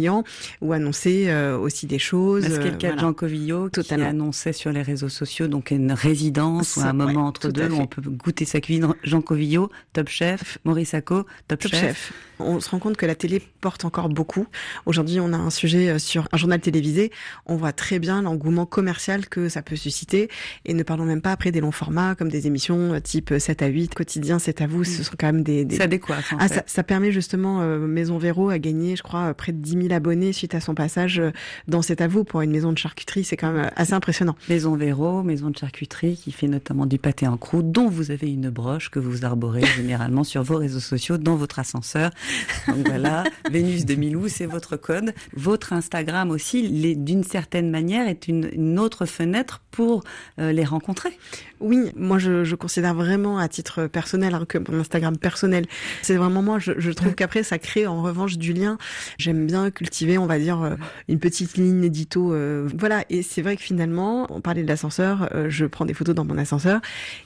ou 0.61 0.73
annoncer 0.73 1.25
euh, 1.29 1.59
aussi 1.59 1.87
des 1.87 1.99
choses. 1.99 2.45
A 2.45 2.49
euh, 2.61 2.71
le 2.71 2.77
cas 2.77 2.93
de. 2.95 2.99
Jean 3.01 3.13
Covillo 3.13 3.67
qui 3.67 3.73
Totalement. 3.73 4.09
annonçait 4.09 4.53
sur 4.53 4.71
les 4.73 4.83
réseaux 4.83 5.09
sociaux 5.09 5.49
donc 5.49 5.71
une 5.71 5.93
résidence 5.93 6.77
ou 6.77 6.81
un 6.81 6.93
moment 6.93 7.23
ouais, 7.23 7.29
entre 7.29 7.49
deux 7.49 7.69
où 7.71 7.81
on 7.81 7.87
peut 7.87 8.03
goûter 8.03 8.45
sa 8.45 8.61
cuisine. 8.61 8.95
Jean 9.03 9.21
Covillo, 9.23 9.71
Top 9.93 10.09
Chef, 10.09 10.59
Maurice 10.65 10.91
Sacco, 10.91 11.25
Top, 11.49 11.61
Top 11.61 11.71
Chef. 11.71 11.81
Chef. 11.81 12.13
On 12.41 12.61
se 12.61 12.71
rend 12.71 12.79
compte 12.79 12.97
que 12.97 13.05
la 13.07 13.17
télé 13.17 13.43
porte 13.61 13.85
encore 13.85 14.09
beaucoup. 14.09 14.47
Aujourd'hui, 14.87 15.19
on 15.19 15.33
a 15.33 15.37
un 15.37 15.51
sujet 15.51 15.89
euh, 15.89 15.99
sur 15.99 16.29
un 16.31 16.37
journal 16.37 16.61
télévisé. 16.61 17.11
On 17.47 17.57
voit 17.57 17.73
très 17.73 17.99
bien 17.99 18.23
l'engouement 18.23 18.65
commercial 18.67 19.27
que 19.29 19.49
ça 19.49 19.61
peut 19.63 19.75
susciter. 19.75 20.29
Et 20.65 20.73
ne 20.75 20.83
parlons 20.85 21.05
même 21.05 21.21
pas 21.21 21.33
après 21.33 21.51
des 21.51 21.61
longs 21.61 21.73
formats 21.73 22.15
comme 22.15 22.29
des 22.29 22.47
émissions 22.47 23.01
type 23.01 23.35
7 23.39 23.63
à 23.63 23.67
8, 23.67 23.95
quotidien 23.95 24.39
7 24.39 24.61
à 24.61 24.67
vous. 24.69 24.85
Ce 24.85 25.03
sont 25.03 25.15
quand 25.19 25.27
même 25.27 25.43
des... 25.43 25.65
des... 25.65 25.77
Ça 25.77 25.89
décoiffe 25.89 26.33
en 26.33 26.37
Ah, 26.39 26.47
fait. 26.49 26.55
ça, 26.55 26.63
ça 26.67 26.83
permet 26.85 27.11
justement 27.11 27.61
euh, 27.63 27.79
Maison 27.87 28.19
Véro 28.19 28.51
à 28.51 28.59
gagner, 28.61 28.95
je 28.95 29.03
crois, 29.03 29.35
près 29.35 29.51
de 29.53 29.59
10 29.59 29.88
000 29.88 29.88
abonnés 29.93 30.33
suite 30.33 30.55
à 30.55 30.61
son 30.61 30.75
passage 30.75 31.21
euh, 31.21 31.31
dans 31.67 31.83
cet 31.83 32.01
à 32.01 32.09
vous 32.09 32.25
pour 32.25 32.41
une 32.43 32.51
maison 32.51 32.73
de 32.73 32.79
charcuterie. 32.79 33.25
C'est 33.25 33.37
quand 33.37 33.53
même 33.53 33.67
euh, 33.67 33.71
assez 33.77 33.93
impressionnant. 33.93 34.37
Maison 34.49 34.77
Véro, 34.77 35.23
maison 35.23 35.51
de 35.51 35.57
charcuterie 35.57 36.17
qui 36.17 36.33
fait 36.33 36.49
notamment 36.49 36.87
du 36.87 36.99
pâté 36.99 37.27
en 37.27 37.37
croûte 37.37 37.71
dont 37.71 37.89
vous 37.89 38.11
avez 38.11 38.31
une 38.31 38.51
broche 38.51 38.91
que 38.91 38.99
vous 38.99 39.25
arborez 39.25 39.65
généralement 39.77 40.25
sur 40.25 40.43
vos 40.43 40.57
réseaux 40.57 40.81
sociaux 40.81 41.19
dans 41.19 41.37
votre 41.37 41.59
ascenseur. 41.59 42.11
Donc 42.67 42.87
voilà, 42.87 43.25
Vénus 43.51 43.85
de 43.85 43.95
Milou, 43.95 44.29
c'est 44.29 44.47
votre 44.47 44.77
code. 44.77 45.15
Votre 45.35 45.73
Instagram 45.73 46.31
aussi, 46.31 46.97
d'une 46.97 47.25
certaine 47.25 47.71
manière, 47.71 48.09
est 48.09 48.29
une, 48.29 48.49
une 48.53 48.79
autre 48.79 49.07
fenêtre 49.07 49.61
pour 49.71 50.03
euh, 50.39 50.53
les 50.53 50.65
rencontrer. 50.65 51.17
Oui, 51.61 51.91
moi 51.97 52.19
je, 52.19 52.45
je 52.45 52.55
considère 52.55 52.95
vraiment 52.95 53.39
à 53.39 53.49
titre 53.49 53.87
personnel 53.87 54.35
hein, 54.35 54.45
que 54.47 54.59
mon 54.59 54.81
Instagram 54.81 55.17
personnel, 55.17 55.67
c'est 56.03 56.17
vraiment 56.17 56.43
moi. 56.43 56.59
Je, 56.59 56.73
je 56.79 56.91
trouve 56.91 57.15
qu'après 57.15 57.43
ça 57.43 57.59
crée 57.59 57.87
en 57.87 58.03
revanche 58.03 58.39
du 58.39 58.53
lien. 58.53 58.79
J'aime 59.19 59.47
bien 59.47 59.71
cultiver, 59.79 60.19
on 60.19 60.27
va 60.27 60.39
dire, 60.39 60.61
euh, 60.61 60.75
une 61.09 61.21
petite 61.21 61.57
ligne 61.57 61.85
édito. 61.85 62.33
euh, 62.35 62.69
voilà, 62.77 63.05
et 63.11 63.23
c'est 63.23 63.43
vrai 63.43 63.57
que 63.57 63.63
finalement, 63.63 64.27
on 64.31 64.41
parlait 64.41 64.63
de 64.63 64.69
l'ascenseur, 64.69 65.29
euh, 65.35 65.47
je 65.49 65.67
prends 65.67 65.87
des 65.87 65.95
photos 65.95 66.15
dans 66.15 66.25
mon 66.25 66.37
ascenseur. 66.37 66.81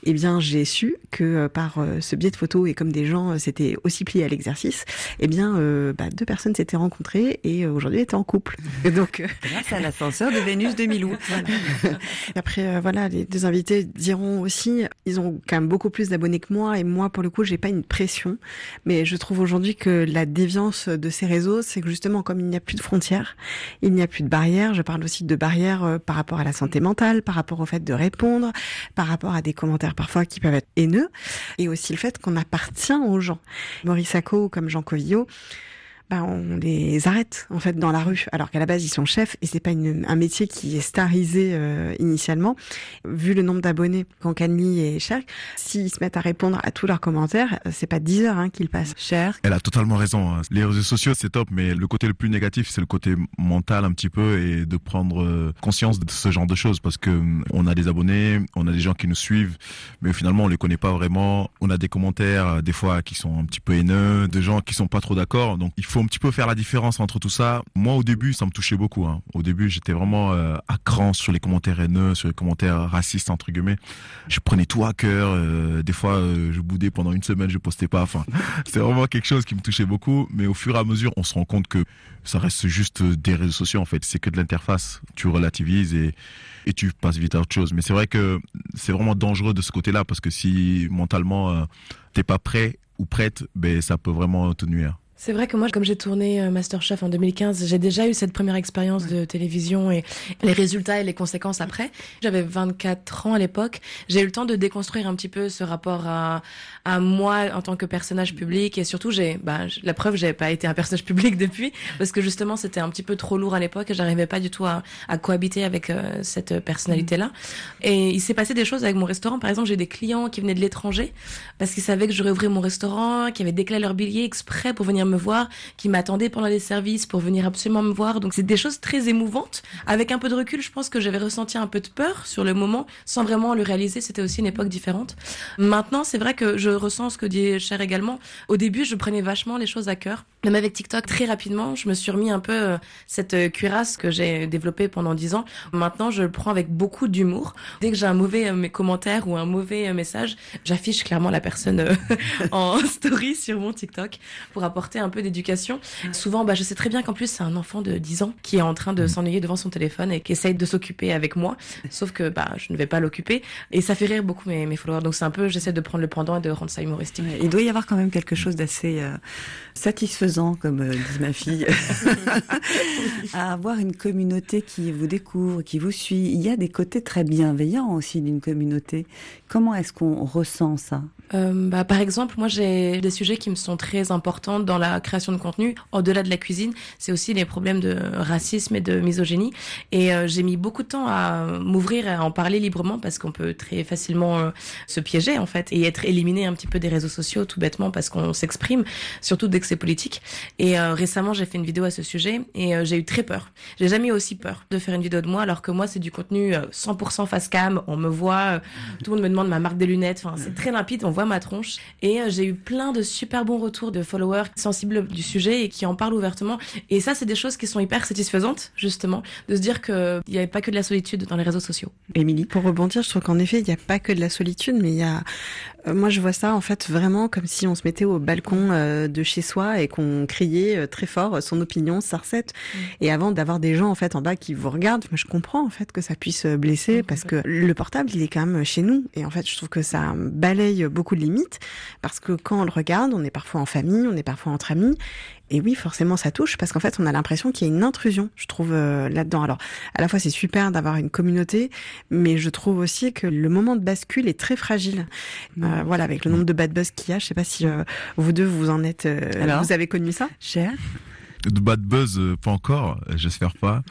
Eh 0.05 0.13
bien, 0.13 0.39
j'ai 0.39 0.65
su 0.65 0.97
que 1.11 1.47
par 1.47 1.79
ce 2.01 2.15
biais 2.15 2.31
de 2.31 2.37
photos 2.37 2.69
et 2.69 2.75
comme 2.75 2.93
des 2.93 3.07
gens 3.07 3.39
s'étaient 3.39 3.77
aussi 3.85 4.05
pliés 4.05 4.25
à 4.25 4.29
l'exercice, 4.29 4.85
eh 5.19 5.29
bien, 5.29 5.53
bah, 5.97 6.05
deux 6.15 6.27
personnes 6.27 6.55
s'étaient 6.55 6.77
rencontrées 6.77 7.41
et 7.45 7.67
aujourd'hui 7.67 8.01
étaient 8.01 8.15
en 8.15 8.25
couple. 8.25 8.57
Et 8.85 8.91
donc, 8.91 9.23
Grâce 9.43 9.73
à 9.73 9.81
l'ascenseur 9.81 10.31
de 10.31 10.39
Vénus 10.39 10.77
de 10.77 10.85
Milou. 10.85 11.17
Voilà. 11.29 11.49
et 12.35 12.39
Après, 12.39 12.81
voilà, 12.81 13.09
les 13.09 13.25
deux 13.25 13.47
invités 13.47 13.85
diront 13.85 14.41
aussi, 14.41 14.85
ils 15.07 15.19
ont 15.21 15.41
quand 15.49 15.57
même 15.57 15.69
beaucoup 15.69 15.89
plus 15.89 16.09
d'abonnés 16.11 16.41
que 16.41 16.53
moi, 16.53 16.79
et 16.79 16.85
moi, 16.85 17.09
pour 17.11 17.23
le 17.23 17.31
coup, 17.31 17.45
j'ai 17.45 17.59
pas 17.59 17.69
une 17.69 17.85
pression. 17.85 18.37
Mais 18.85 19.05
je 19.05 19.17
trouve 19.17 19.41
aujourd'hui 19.41 19.75
que 19.75 20.05
la 20.07 20.27
déviance 20.27 20.89
de 20.89 21.11
ces 21.11 21.27
réseaux, 21.27 21.63
c'est 21.63 21.81
que 21.81 21.89
justement, 21.89 22.23
comme 22.23 22.42
il 22.43 22.51
n'y 22.51 22.57
a 22.57 22.61
plus 22.61 22.77
de 22.77 22.83
frontières, 22.83 23.37
il 23.83 23.93
n'y 23.93 24.03
a 24.03 24.07
plus 24.07 24.23
de 24.23 24.29
barrières. 24.29 24.75
Je 24.75 24.83
parle 24.83 25.05
aussi 25.05 25.25
de 25.25 25.37
barrières 25.37 25.85
euh, 25.85 25.99
par 25.99 26.17
rapport 26.17 26.41
à 26.41 26.45
la 26.45 26.53
santé 26.53 26.81
mentale, 26.81 27.23
par 27.23 27.35
rapport 27.35 27.61
au 27.61 27.67
fait 27.67 27.83
de 27.83 27.93
répondre, 27.93 28.53
par 28.95 29.07
rapport 29.07 29.35
à 29.35 29.43
des 29.43 29.53
commentaires 29.53 29.95
parfois 29.95 30.25
qui 30.25 30.41
peuvent 30.41 30.55
être 30.55 30.69
haineux, 30.77 31.09
et 31.59 31.69
aussi 31.69 31.93
le 31.93 31.99
fait 31.99 32.19
qu'on 32.19 32.37
appartient 32.37 32.93
aux 32.93 33.21
gens. 33.21 33.39
Maurice 33.85 34.11
Sacco, 34.11 34.49
comme 34.49 34.69
Jean 34.69 34.83
Covillo, 34.83 35.27
bah, 36.13 36.23
on 36.25 36.57
les 36.59 37.09
arrête 37.09 37.47
en 37.49 37.59
fait 37.59 37.79
dans 37.79 37.91
la 37.91 38.01
rue, 38.01 38.27
alors 38.33 38.51
qu'à 38.51 38.59
la 38.59 38.67
base 38.67 38.85
ils 38.85 38.91
sont 38.91 39.07
chefs 39.07 39.35
et 39.41 39.47
c'est 39.47 39.61
pas 39.61 39.71
un 39.71 40.15
métier 40.17 40.47
qui 40.47 40.77
est 40.77 40.83
starisé 40.83 41.53
euh, 41.55 41.95
initialement. 42.01 42.55
Vu 43.07 43.33
le 43.33 43.41
nombre 43.41 43.63
d'abonnés 43.63 44.05
qu'ont 44.21 44.35
Canly 44.35 44.81
et 44.81 44.99
Cher, 44.99 45.23
s'ils 45.57 45.89
se 45.89 45.97
mettent 46.03 46.19
à 46.19 46.21
répondre 46.21 46.59
à 46.65 46.71
tous 46.71 46.87
leurs 46.87 47.01
commentaires, 47.01 47.59
euh, 47.67 47.71
c'est 47.73 47.87
pas 47.87 47.99
10 47.99 48.25
heures 48.27 48.37
hein, 48.37 48.51
qu'ils 48.51 48.69
passent. 48.69 48.93
Cher, 48.99 49.39
Elle 49.43 49.55
a 49.55 49.61
totalement 49.61 49.97
raison. 49.97 50.35
hein. 50.35 50.43
Les 50.51 50.63
réseaux 50.67 50.83
sociaux, 50.83 51.15
c'est 51.17 51.31
top, 51.31 51.49
mais 51.51 51.75
le 51.75 51.87
côté 51.87 52.09
le 52.09 52.13
plus 52.15 52.29
négatif, 52.29 52.69
c'est 52.69 52.83
le 52.83 52.87
côté 52.87 53.15
mental 53.39 53.87
un 53.87 53.93
petit 53.93 54.11
peu 54.11 54.39
et 54.39 54.67
de 54.67 54.77
prendre 54.77 55.23
euh, 55.23 55.55
conscience 55.63 55.99
de 55.99 56.11
ce 56.11 56.31
genre 56.31 56.47
de 56.47 56.55
choses 56.55 56.79
parce 56.79 56.99
que 56.99 57.09
hum, 57.09 57.43
on 57.55 57.67
a 57.67 57.75
des 57.75 57.89
abonnés, 57.89 58.39
on 58.55 58.67
a 58.67 58.73
des 58.73 58.81
gens 58.81 58.93
qui 58.93 59.09
nous 59.09 59.15
suivent, 59.15 59.57
mais 60.03 60.13
finalement 60.13 60.45
on 60.45 60.49
les 60.49 60.59
connaît 60.59 60.77
pas 60.77 60.93
vraiment. 60.93 61.49
On 61.63 61.71
a 61.71 61.79
des 61.79 61.89
commentaires 61.89 62.63
des 62.63 62.73
fois 62.73 63.01
qui 63.01 63.15
sont 63.15 63.39
un 63.39 63.47
petit 63.47 63.61
peu 63.61 63.73
haineux, 63.73 64.29
de 64.29 64.41
gens 64.43 64.61
qui 64.61 64.75
sont 64.75 64.89
pas 64.89 65.01
trop 65.01 65.15
d'accord. 65.15 65.57
Donc 65.57 65.73
il 65.79 65.87
faut 65.87 66.02
un 66.03 66.07
petit 66.07 66.19
peu 66.19 66.31
faire 66.31 66.47
la 66.47 66.55
différence 66.55 67.01
entre 67.01 67.19
tout 67.19 67.29
ça. 67.29 67.63
Moi 67.75 67.95
au 67.95 68.03
début, 68.03 68.33
ça 68.33 68.45
me 68.47 68.51
touchait 68.51 68.77
beaucoup. 68.77 69.07
hein. 69.07 69.23
Au 69.35 69.43
début, 69.43 69.71
j'étais 69.71 69.93
vraiment 69.93 70.33
euh, 70.33 70.57
à 70.69 70.77
cran 70.85 71.13
sur 71.13 71.33
les 71.33 71.41
commentaires 71.41 71.81
haineux, 71.81 72.15
sur 72.15 72.29
les 72.29 72.35
commentaires 72.35 72.91
racistes 72.91 73.31
entre 73.31 73.51
guillemets. 73.53 73.77
Je 74.29 74.41
prenais 74.41 74.67
tout 74.67 74.85
à 74.85 74.93
cœur. 74.93 75.31
euh, 75.33 75.83
des 75.83 75.93
fois, 75.93 76.15
euh, 76.17 76.53
je 76.53 76.61
boudais 76.61 76.91
pendant 76.91 77.13
une 77.13 77.23
semaine, 77.23 77.51
je 77.51 77.59
postais 77.59 77.89
pas. 77.89 78.03
Enfin, 78.03 78.25
c'est 78.67 78.81
vraiment 78.81 79.07
quelque 79.07 79.27
chose 79.27 79.45
qui 79.45 79.55
me 79.55 79.61
touchait 79.61 79.87
beaucoup. 79.87 80.29
Mais 80.33 80.47
au 80.47 80.55
fur 80.55 80.75
et 80.77 80.79
à 80.79 80.85
mesure, 80.85 81.13
on 81.17 81.23
se 81.23 81.35
rend 81.35 81.45
compte 81.45 81.67
que 81.69 81.85
ça 82.25 82.39
reste 82.39 82.67
juste 82.69 83.03
des 83.03 83.35
réseaux 83.35 83.53
sociaux 83.53 83.81
en 83.81 83.85
fait. 83.85 84.05
C'est 84.05 84.19
que 84.19 84.31
de 84.31 84.37
l'interface. 84.37 85.01
Tu 85.15 85.29
relativises 85.29 85.95
et 85.95 86.15
et 86.65 86.73
tu 86.73 86.93
passes 86.93 87.17
vite 87.17 87.35
à 87.35 87.41
autre 87.41 87.53
chose. 87.53 87.73
Mais 87.73 87.83
c'est 87.83 87.93
vrai 87.93 88.07
que 88.07 88.41
c'est 88.77 88.93
vraiment 88.93 89.17
dangereux 89.17 89.53
de 89.53 89.63
ce 89.63 89.73
côté-là 89.73 90.05
parce 90.05 90.21
que 90.21 90.31
si 90.31 90.87
mentalement 90.93 91.67
t'es 92.13 92.23
pas 92.23 92.39
prêt 92.39 92.79
ou 92.99 93.05
prête, 93.05 93.45
ben 93.57 93.83
ça 93.83 93.99
peut 93.99 94.13
vraiment 94.13 94.55
te 94.55 94.65
nuire. 94.65 94.97
C'est 95.25 95.33
vrai 95.33 95.47
que 95.47 95.57
moi, 95.57 95.69
comme 95.69 95.85
j'ai 95.85 95.95
tourné 95.95 96.43
euh, 96.43 96.51
Masterchef 96.51 97.05
en 97.05 97.09
2015, 97.09 97.67
j'ai 97.67 97.79
déjà 97.79 98.09
eu 98.09 98.13
cette 98.13 98.33
première 98.33 98.57
expérience 98.57 99.07
de 99.07 99.25
télévision 99.25 99.93
et 99.93 100.03
les 100.43 100.53
résultats 100.53 100.99
et 101.01 101.05
les 101.05 101.15
conséquences 101.15 101.61
après. 101.61 101.93
J'avais 102.25 102.43
24 102.43 103.29
ans 103.29 103.35
à 103.35 103.39
l'époque. 103.39 103.81
J'ai 104.09 104.21
eu 104.21 104.25
le 104.25 104.33
temps 104.33 104.47
de 104.47 104.57
déconstruire 104.57 105.07
un 105.07 105.15
petit 105.15 105.29
peu 105.29 105.49
ce 105.49 105.63
rapport 105.63 106.09
à, 106.09 106.43
à 106.85 106.99
moi 106.99 107.45
en 107.55 107.63
tant 107.63 107.77
que 107.77 107.87
personnage 107.87 108.35
public 108.35 108.79
et 108.79 108.83
surtout, 108.83 109.13
j'ai, 109.13 109.39
bah, 109.41 109.61
la 109.85 109.95
preuve, 109.95 110.17
j'ai 110.17 110.33
pas 110.33 110.51
été 110.51 110.67
un 110.67 110.75
personnage 110.75 111.05
public 111.05 111.37
depuis 111.37 111.73
parce 111.99 112.11
que 112.11 112.21
justement, 112.21 112.57
c'était 112.57 112.81
un 112.81 112.91
petit 112.91 113.05
peu 113.05 113.15
trop 113.15 113.39
lourd 113.39 113.55
à 113.55 113.61
l'époque 113.61 113.93
et 113.93 113.95
j'arrivais 113.95 114.27
pas 114.27 114.41
du 114.41 114.51
tout 114.51 114.67
à, 114.67 114.83
à 115.07 115.19
cohabiter 115.19 115.63
avec 115.63 115.91
euh, 115.91 116.19
cette 116.23 116.59
personnalité-là. 116.59 117.31
Et 117.83 118.11
il 118.11 118.21
s'est 118.21 118.35
passé 118.35 118.55
des 118.55 118.65
choses 118.65 118.83
avec 118.83 118.97
mon 118.97 119.07
restaurant. 119.07 119.39
Par 119.39 119.51
exemple, 119.51 119.69
j'ai 119.69 119.77
des 119.77 119.87
clients 119.87 120.29
qui 120.29 120.41
venaient 120.41 120.57
de 120.57 120.61
l'étranger 120.61 121.13
parce 121.59 121.71
qu'ils 121.75 121.85
savaient 121.85 122.09
que 122.09 122.13
j'aurais 122.13 122.33
ouvert 122.33 122.51
mon 122.51 122.61
restaurant, 122.61 123.31
qui 123.31 123.43
avaient 123.43 123.53
déclaré 123.53 123.81
leur 123.81 123.95
billet 123.95 124.25
exprès 124.25 124.75
pour 124.75 124.85
venir 124.85 125.07
me 125.13 125.19
voir, 125.19 125.49
qui 125.77 125.89
m'attendaient 125.89 126.29
pendant 126.29 126.49
les 126.49 126.59
services 126.59 127.07
pour 127.07 127.21
venir 127.21 127.47
absolument 127.47 127.83
me 127.83 127.93
voir. 127.93 128.21
Donc 128.21 128.35
c'est 128.35 128.43
des 128.43 128.57
choses 128.57 128.81
très 128.81 129.09
émouvantes. 129.09 129.63
Avec 129.87 130.11
un 130.11 130.19
peu 130.19 130.29
de 130.29 130.35
recul, 130.35 130.61
je 130.61 130.73
pense 130.73 130.89
que 130.89 131.01
j'avais 131.01 131.19
ressenti 131.19 131.59
un 131.59 131.67
peu 131.67 131.81
de 131.81 131.89
peur 131.89 132.27
sur 132.27 132.45
le 132.45 132.55
moment, 132.55 132.87
sans 133.05 133.25
vraiment 133.25 133.55
le 133.55 133.63
réaliser. 133.63 134.01
C'était 134.01 134.23
aussi 134.23 134.41
une 134.41 134.47
époque 134.47 134.69
différente. 134.69 135.17
Maintenant, 135.59 136.05
c'est 136.05 136.19
vrai 136.19 136.35
que 136.35 136.57
je 136.57 136.71
ressens 136.71 137.11
ce 137.11 137.19
que 137.19 137.27
dit 137.27 137.61
Cher 137.61 137.81
également. 137.81 138.19
Au 138.49 138.57
début, 138.57 138.85
je 138.85 138.95
prenais 138.95 139.23
vachement 139.23 139.57
les 139.57 139.67
choses 139.67 139.89
à 139.89 139.97
cœur. 139.97 140.25
Même 140.45 140.57
avec 140.57 140.73
TikTok, 140.73 141.07
très 141.07 141.25
rapidement, 141.25 141.77
je 141.77 141.89
me 141.89 141.95
suis 141.95 142.11
remis 142.11 142.31
un 142.31 142.41
peu 142.41 142.53
euh, 142.53 142.79
cette 143.07 143.35
euh, 143.35 143.49
cuirasse 143.49 143.97
que 143.97 144.11
j'ai 144.11 144.49
développée 144.49 144.89
pendant 144.89 145.15
dix 145.15 145.37
ans. 145.37 145.45
Maintenant, 145.73 146.11
je 146.11 146.23
le 146.23 146.31
prends 146.33 146.51
avec 146.51 146.69
beaucoup 146.69 147.07
d'humour. 147.07 147.55
Dès 147.81 147.91
que 147.91 147.97
j'ai 147.97 148.07
un 148.07 148.15
mauvais 148.15 148.51
euh, 148.51 148.69
commentaire 148.69 149.29
ou 149.29 149.37
un 149.37 149.45
mauvais 149.45 149.93
message, 149.93 150.37
j'affiche 150.65 151.05
clairement 151.05 151.31
la 151.31 151.41
personne 151.41 151.97
en 152.51 152.79
story 152.87 153.37
sur 153.37 153.61
mon 153.61 153.73
TikTok 153.73 154.19
pour 154.53 154.65
apporter 154.65 154.99
un 154.99 155.11
peu 155.11 155.23
d'éducation. 155.23 155.79
Souvent, 156.11 156.45
bah, 156.45 156.55
je 156.55 156.65
sais 156.65 156.75
très 156.75 156.89
bien 156.89 157.03
qu'en 157.03 157.13
plus, 157.13 157.31
c'est 157.31 157.45
un 157.45 157.55
enfant 157.55 157.81
de 157.81 157.99
10 157.99 158.23
ans 158.23 158.33
qui 158.43 158.57
est 158.57 158.63
en 158.63 158.75
train 158.75 158.95
de 158.95 159.07
s'ennuyer 159.07 159.41
devant 159.41 159.55
son 159.55 159.71
téléphone 159.71 160.11
et 160.11 160.21
qui 160.21 160.33
essaye 160.33 160.55
de 160.55 160.67
s'occuper 160.67 161.13
avec 161.13 161.37
moi. 161.37 161.57
Sauf 161.91 162.11
que 162.11 162.29
bah, 162.29 162.51
je 162.57 162.73
ne 162.73 162.79
vais 162.79 162.87
pas 162.87 162.99
l'occuper. 162.99 163.43
Et 163.71 163.81
ça 163.81 163.95
fait 163.95 164.07
rire 164.07 164.25
beaucoup 164.25 164.49
mes, 164.49 164.67
mes 164.67 164.77
followers. 164.77 165.03
Donc 165.03 165.15
c'est 165.15 165.25
un 165.25 165.31
peu, 165.31 165.47
j'essaie 165.47 165.73
de 165.73 165.81
prendre 165.81 166.03
le 166.03 166.09
pendant 166.09 166.37
et 166.37 166.41
de 166.41 166.51
rendre 166.51 166.71
ça 166.71 166.83
humoristique. 166.83 167.25
Ouais, 167.25 167.39
Il 167.43 167.49
doit 167.49 167.63
y 167.63 167.69
avoir 167.69 167.87
quand 167.87 167.97
même 167.97 168.11
quelque 168.11 168.35
chose 168.35 168.57
d'assez 168.57 169.01
euh, 169.01 169.17
satisfaisant, 169.75 170.32
comme 170.61 170.81
euh, 170.81 170.93
dit 170.93 171.21
ma 171.21 171.33
fille, 171.33 171.67
à 173.35 173.53
avoir 173.53 173.79
une 173.79 173.95
communauté 173.95 174.63
qui 174.63 174.91
vous 174.91 175.07
découvre, 175.07 175.63
qui 175.63 175.79
vous 175.79 175.91
suit. 175.91 176.31
Il 176.33 176.41
y 176.41 176.49
a 176.49 176.57
des 176.57 176.69
côtés 176.69 177.03
très 177.03 177.25
bienveillants 177.25 177.93
aussi 177.93 178.21
d'une 178.21 178.41
communauté. 178.41 179.07
Comment 179.49 179.75
est-ce 179.75 179.93
qu'on 179.93 180.25
ressent 180.25 180.77
ça? 180.77 181.03
Euh, 181.35 181.53
bah, 181.55 181.85
par 181.85 182.01
exemple, 182.01 182.35
moi 182.39 182.49
j'ai 182.49 183.01
des 183.01 183.11
sujets 183.11 183.37
qui 183.37 183.51
me 183.51 183.55
sont 183.55 183.77
très 183.77 184.11
importants 184.11 184.61
dans 184.61 184.79
la 184.79 185.01
création 185.01 185.33
de 185.33 185.39
contenu. 185.39 185.75
Au-delà 185.93 186.23
de 186.23 186.31
la 186.31 186.37
cuisine, 186.37 186.73
c'est 186.99 187.13
aussi 187.13 187.35
les 187.35 187.45
problèmes 187.45 187.81
de 187.81 187.99
racisme 188.15 188.75
et 188.77 188.81
de 188.81 189.01
misogynie. 189.01 189.53
Et 189.93 190.15
euh, 190.15 190.27
j'ai 190.27 190.43
mis 190.43 190.57
beaucoup 190.57 190.83
de 190.83 190.89
temps 190.89 191.07
à 191.07 191.59
m'ouvrir 191.61 192.07
et 192.07 192.13
à 192.13 192.25
en 192.25 192.31
parler 192.31 192.59
librement 192.59 192.99
parce 192.99 193.19
qu'on 193.19 193.33
peut 193.33 193.55
très 193.55 193.85
facilement 193.85 194.53
se 194.87 195.01
piéger 195.01 195.39
en 195.39 195.47
fait 195.47 195.69
et 195.73 195.85
être 195.85 196.05
éliminé 196.05 196.47
un 196.47 196.55
petit 196.55 196.67
peu 196.67 196.79
des 196.79 196.89
réseaux 196.89 197.09
sociaux 197.09 197.45
tout 197.45 197.61
bêtement 197.61 197.91
parce 197.91 198.09
qu'on 198.09 198.33
s'exprime, 198.33 198.85
surtout 199.21 199.49
dès 199.49 199.61
que 199.61 199.67
c'est 199.67 199.77
politique. 199.77 200.22
Et 200.59 200.79
euh, 200.79 200.95
récemment, 200.95 201.33
j'ai 201.33 201.47
fait 201.47 201.59
une 201.59 201.65
vidéo 201.65 201.85
à 201.85 201.91
ce 201.91 202.03
sujet 202.03 202.43
et 202.55 202.77
euh, 202.77 202.85
j'ai 202.85 202.97
eu 202.97 203.05
très 203.05 203.23
peur. 203.23 203.51
J'ai 203.79 203.89
jamais 203.89 204.09
eu 204.09 204.13
aussi 204.13 204.35
peur 204.35 204.65
de 204.71 204.79
faire 204.79 204.95
une 204.95 205.03
vidéo 205.03 205.21
de 205.21 205.29
moi 205.29 205.43
alors 205.43 205.63
que 205.63 205.71
moi 205.71 205.87
c'est 205.87 205.99
du 205.99 206.11
contenu 206.11 206.55
euh, 206.55 206.67
100% 206.73 207.27
face 207.27 207.49
cam. 207.49 207.83
On 207.87 207.97
me 207.97 208.09
voit, 208.09 208.35
euh, 208.37 208.59
tout 209.05 209.11
le 209.11 209.17
monde 209.17 209.25
me 209.25 209.29
demande 209.29 209.49
ma 209.49 209.59
marque 209.59 209.77
des 209.77 209.87
lunettes. 209.87 210.23
Enfin, 210.25 210.37
c'est 210.37 210.55
très 210.55 210.71
limpide. 210.71 211.05
On 211.05 211.11
voit 211.11 211.25
ma 211.25 211.41
tronche. 211.41 211.77
Et 212.03 212.21
euh, 212.21 212.29
j'ai 212.29 212.45
eu 212.45 212.55
plein 212.55 212.93
de 212.93 213.03
super 213.03 213.45
bons 213.45 213.59
retours 213.59 213.93
de 213.93 214.03
followers 214.03 214.45
sensibles 214.57 215.07
du 215.07 215.23
sujet 215.23 215.65
et 215.65 215.69
qui 215.69 215.87
en 215.87 215.95
parlent 215.95 216.15
ouvertement. 216.15 216.59
Et 216.91 217.01
ça, 217.01 217.15
c'est 217.15 217.27
des 217.27 217.35
choses 217.35 217.57
qui 217.57 217.67
sont 217.67 217.81
hyper 217.81 218.05
satisfaisantes, 218.05 218.73
justement, 218.77 219.23
de 219.49 219.57
se 219.57 219.61
dire 219.61 219.83
qu'il 219.83 220.23
n'y 220.29 220.39
avait 220.39 220.47
pas 220.47 220.61
que 220.61 220.71
de 220.71 220.77
la 220.77 220.83
solitude 220.83 221.27
dans 221.27 221.37
les 221.37 221.43
réseaux 221.43 221.61
sociaux. 221.61 221.91
Émilie, 222.15 222.45
pour 222.45 222.63
rebondir, 222.63 223.03
je 223.03 223.09
trouve 223.09 223.23
qu'en 223.23 223.39
effet, 223.39 223.61
il 223.61 223.65
n'y 223.65 223.73
a 223.73 223.77
pas 223.77 223.99
que 223.99 224.13
de 224.13 224.21
la 224.21 224.31
solitude, 224.31 224.77
mais 224.81 224.91
il 224.91 224.99
y 224.99 225.03
a, 225.03 225.17
euh, 225.17 225.21
moi, 225.87 226.11
je 226.11 226.21
vois 226.21 226.33
ça 226.33 226.55
en 226.55 226.61
fait 226.61 226.89
vraiment 226.89 227.29
comme 227.29 227.47
si 227.47 227.67
on 227.67 227.75
se 227.75 227.83
mettait 227.85 228.05
au 228.05 228.19
balcon 228.19 228.69
euh, 228.71 229.09
de 229.09 229.23
chez 229.23 229.43
soi 229.43 229.81
et 229.81 229.89
qu'on 229.89 230.27
criait 230.27 230.77
euh, 230.77 230.87
très 230.87 231.07
fort 231.07 231.43
son 231.43 231.61
opinion, 231.61 232.01
sa 232.01 232.19
recette. 232.19 232.53
Et 233.01 233.11
avant 233.11 233.33
d'avoir 233.33 233.59
des 233.59 233.75
gens 233.75 233.91
en 233.91 233.95
fait 233.95 234.15
en 234.15 234.23
bas 234.23 234.37
qui 234.37 234.55
vous 234.55 234.71
regardent, 234.71 235.05
moi, 235.11 235.17
je 235.17 235.25
comprends 235.25 235.65
en 235.65 235.71
fait 235.71 235.93
que 235.93 236.01
ça 236.01 236.15
puisse 236.15 236.47
blesser 236.47 237.03
parce 237.03 237.25
que 237.25 237.43
le 237.45 237.75
portable, 237.75 238.11
il 238.15 238.23
est 238.23 238.29
quand 238.29 238.47
même 238.47 238.65
chez 238.65 238.83
nous. 238.83 239.05
Et 239.15 239.25
en 239.25 239.31
fait, 239.31 239.49
je 239.49 239.57
trouve 239.57 239.69
que 239.69 239.83
ça 239.83 240.15
balaye 240.17 240.87
beaucoup 240.87 241.17
de 241.17 241.21
limites 241.21 241.59
parce 242.01 242.21
que 242.21 242.33
quand 242.33 242.61
on 242.61 242.65
le 242.65 242.71
regarde, 242.71 243.13
on 243.15 243.25
est 243.25 243.31
parfois 243.31 243.61
en 243.61 243.67
famille, 243.67 244.07
on 244.07 244.17
est 244.17 244.23
parfois 244.23 244.53
entre 244.53 244.73
amis. 244.73 244.97
Et 245.53 245.61
oui, 245.61 245.75
forcément, 245.75 246.17
ça 246.17 246.31
touche 246.31 246.57
parce 246.57 246.73
qu'en 246.73 246.81
fait, 246.81 246.97
on 246.99 247.05
a 247.05 247.13
l'impression 247.13 247.53
qu'il 247.53 247.69
y 247.69 247.71
a 247.71 247.75
une 247.75 247.85
intrusion, 247.85 248.31
je 248.37 248.47
trouve, 248.47 248.73
euh, 248.73 249.11
là-dedans. 249.11 249.43
Alors, 249.43 249.59
à 249.95 250.01
la 250.01 250.09
fois, 250.09 250.19
c'est 250.19 250.31
super 250.31 250.73
d'avoir 250.73 250.97
une 250.97 251.11
communauté, 251.11 251.71
mais 252.11 252.39
je 252.39 252.49
trouve 252.49 252.79
aussi 252.79 253.13
que 253.13 253.27
le 253.27 253.49
moment 253.51 253.77
de 253.77 253.83
bascule 253.83 254.29
est 254.29 254.41
très 254.41 254.57
fragile. 254.57 255.07
Euh, 255.63 255.83
voilà, 255.85 256.05
avec 256.05 256.25
le 256.25 256.31
nombre 256.31 256.45
de 256.45 256.55
bad 256.55 256.73
buzz 256.73 256.91
qu'il 256.91 257.13
y 257.13 257.15
a, 257.15 257.19
je 257.19 257.27
sais 257.27 257.35
pas 257.35 257.45
si 257.45 257.67
euh, 257.67 257.85
vous 258.17 258.33
deux, 258.33 258.47
vous 258.47 258.71
en 258.71 258.83
êtes, 258.83 259.07
Alors 259.07 259.63
vous 259.63 259.73
avez 259.73 259.87
connu 259.87 260.11
ça? 260.11 260.31
Cher 260.41 260.73
De 261.45 261.61
bad 261.61 261.81
buzz, 261.81 262.19
euh, 262.19 262.37
pas 262.37 262.53
encore, 262.53 263.01
euh, 263.09 263.15
j'espère 263.17 263.55
pas. 263.55 263.83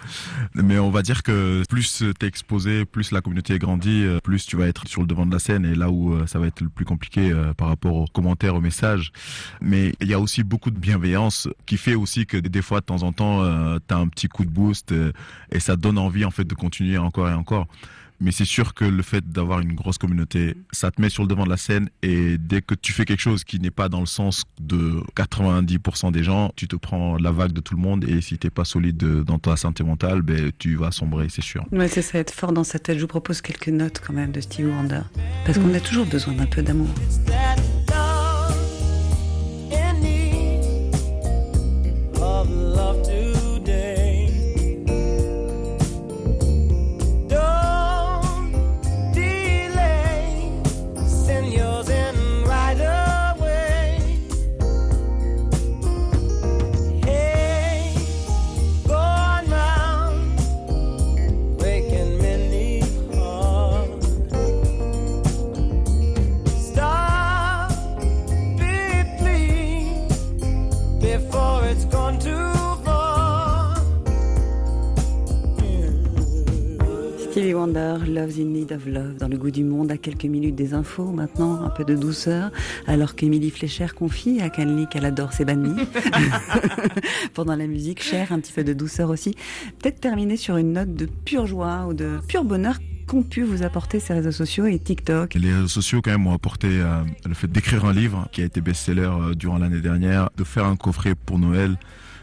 Mais 0.56 0.80
on 0.80 0.90
va 0.90 1.02
dire 1.02 1.22
que 1.22 1.64
plus 1.68 2.04
t'es 2.18 2.28
exposé, 2.28 2.86
plus 2.86 3.12
la 3.12 3.20
communauté 3.20 3.60
grandit, 3.60 4.06
euh, 4.06 4.20
plus 4.24 4.46
tu 4.46 4.56
vas 4.56 4.68
être 4.68 4.88
sur 4.88 5.02
le 5.02 5.08
devant 5.08 5.26
de 5.26 5.34
la 5.34 5.40
scène 5.40 5.66
et 5.66 5.76
là 5.76 5.90
où 5.90 6.26
ça 6.28 6.40
va 6.40 6.48
être 6.48 6.62
le 6.62 6.70
plus 6.70 6.86
compliqué 6.86 7.34
par 7.58 7.68
rapport 7.68 7.96
aux 7.96 8.08
commentaires, 8.08 8.56
aux 8.56 8.62
messages. 8.62 9.12
Mais 9.60 9.94
il 10.00 10.08
y 10.08 10.14
a 10.14 10.20
aussi 10.20 10.44
beaucoup 10.44 10.72
de 10.72 10.80
bienveillance 10.80 11.50
qui 11.66 11.78
fait 11.78 11.96
aussi 11.96 12.26
que 12.26 12.38
des 12.38 12.62
fois, 12.62 12.80
de 12.80 12.86
temps 12.86 13.04
en 13.04 13.12
temps, 13.12 13.44
t'as 13.88 13.98
un 13.98 14.08
petit 14.08 14.28
coup 14.28 14.46
de 14.46 14.50
boost 14.50 14.94
et 15.52 15.60
ça 15.60 15.76
donne 15.76 15.98
envie 15.98 16.26
en 16.26 16.32
fait 16.32 16.46
de 16.46 16.56
continuer 16.56 16.98
encore 16.98 17.30
et 17.30 17.34
encore. 17.34 17.68
Mais 18.22 18.32
c'est 18.32 18.46
sûr 18.46 18.76
que 18.76 18.86
le 18.86 19.02
fait 19.02 19.28
d'avoir 19.28 19.60
une 19.62 19.74
grosse 19.74 19.98
communauté, 19.98 20.56
ça 20.72 20.92
te 20.92 21.02
met 21.02 21.10
sur 21.10 21.24
le 21.24 21.28
devant 21.28 21.44
de 21.44 21.50
la 21.50 21.58
scène 21.58 21.90
et 22.04 22.38
dès 22.38 22.62
que 22.62 22.76
tu 22.76 22.94
fais 22.94 23.04
quelque 23.04 23.20
chose 23.20 23.44
qui 23.44 23.60
n'est 23.60 23.72
pas 23.72 23.90
dans 23.90 24.00
le 24.00 24.06
sens 24.06 24.44
de 24.60 25.02
90% 25.16 26.12
des 26.12 26.24
gens, 26.24 26.52
tu 26.56 26.68
te 26.68 26.76
prends 26.76 27.18
la 27.18 27.32
vague 27.32 27.52
de 27.52 27.62
tout 27.62 27.76
le 27.76 27.82
monde 27.82 28.06
et 28.08 28.22
si 28.22 28.38
t'es 28.38 28.52
pas 28.52 28.64
solide 28.64 29.04
dans 29.24 29.40
ta 29.40 29.58
santé 29.58 29.84
mentale, 29.84 30.22
ben, 30.22 30.52
tu 30.60 30.76
vas 30.76 30.92
sombrer, 30.92 31.28
c'est 31.30 31.44
sûr. 31.44 31.66
Ouais, 31.72 31.88
c'est 31.88 32.04
ça, 32.04 32.20
être 32.20 32.32
fort 32.32 32.54
dans 32.54 32.64
sa 32.64 32.78
tête. 32.78 32.98
Je 32.98 33.02
vous 33.02 33.08
propose 33.08 33.42
quelques 33.42 33.70
notes 33.70 34.02
quand 34.06 34.14
même 34.14 34.32
de 34.32 34.40
Stevie 34.40 34.70
Wonder. 34.70 35.02
Parce 35.46 35.58
qu'on 35.58 35.74
a 35.74 35.80
toujours 35.80 36.06
besoin 36.06 36.36
d'un 36.36 36.46
peu 36.46 36.62
d'amour. 36.62 36.90
Love, 78.88 79.18
dans 79.18 79.28
le 79.28 79.38
goût 79.38 79.52
du 79.52 79.64
monde, 79.64 79.92
à 79.92 79.98
quelques 79.98 80.26
minutes 80.26 80.56
des 80.56 80.74
infos, 80.74 81.12
maintenant 81.12 81.64
un 81.64 81.70
peu 81.70 81.84
de 81.84 81.96
douceur, 81.96 82.52
alors 82.88 83.16
qu'Émilie 83.16 83.50
Flécher 83.50 83.88
confie 83.96 84.42
à 84.42 84.50
Canly 84.50 84.88
qu'elle 84.88 85.06
adore 85.06 85.34
ses 85.34 85.46
bannis. 85.46 85.76
Pendant 87.34 87.56
la 87.56 87.68
musique, 87.68 88.02
cher, 88.02 88.32
un 88.32 88.40
petit 88.40 88.54
peu 88.54 88.64
de 88.64 88.74
douceur 88.74 89.10
aussi. 89.10 89.36
Peut-être 89.80 90.00
terminer 90.00 90.38
sur 90.38 90.58
une 90.58 90.74
note 90.74 90.94
de 90.94 91.06
pure 91.06 91.46
joie 91.46 91.86
ou 91.88 91.94
de 91.94 92.20
pur 92.28 92.44
bonheur 92.44 92.78
qu'ont 93.08 93.24
pu 93.24 93.44
vous 93.44 93.64
apporter 93.64 94.00
ces 94.00 94.14
réseaux 94.14 94.32
sociaux 94.32 94.66
et 94.66 94.80
TikTok. 94.80 95.34
Les 95.36 95.54
réseaux 95.54 95.68
sociaux 95.68 96.02
quand 96.02 96.12
même 96.12 96.22
m'ont 96.22 96.34
apporté 96.34 96.68
euh, 96.70 97.04
le 97.26 97.34
fait 97.34 97.52
d'écrire 97.52 97.86
un 97.86 97.94
livre 97.94 98.28
qui 98.32 98.42
a 98.42 98.46
été 98.46 98.62
best-seller 98.62 99.02
euh, 99.02 99.34
durant 99.34 99.58
l'année 99.58 99.82
dernière, 99.82 100.30
de 100.38 100.44
faire 100.44 100.66
un 100.66 100.76
coffret 100.76 101.16
pour 101.16 101.40
Noël, 101.40 101.78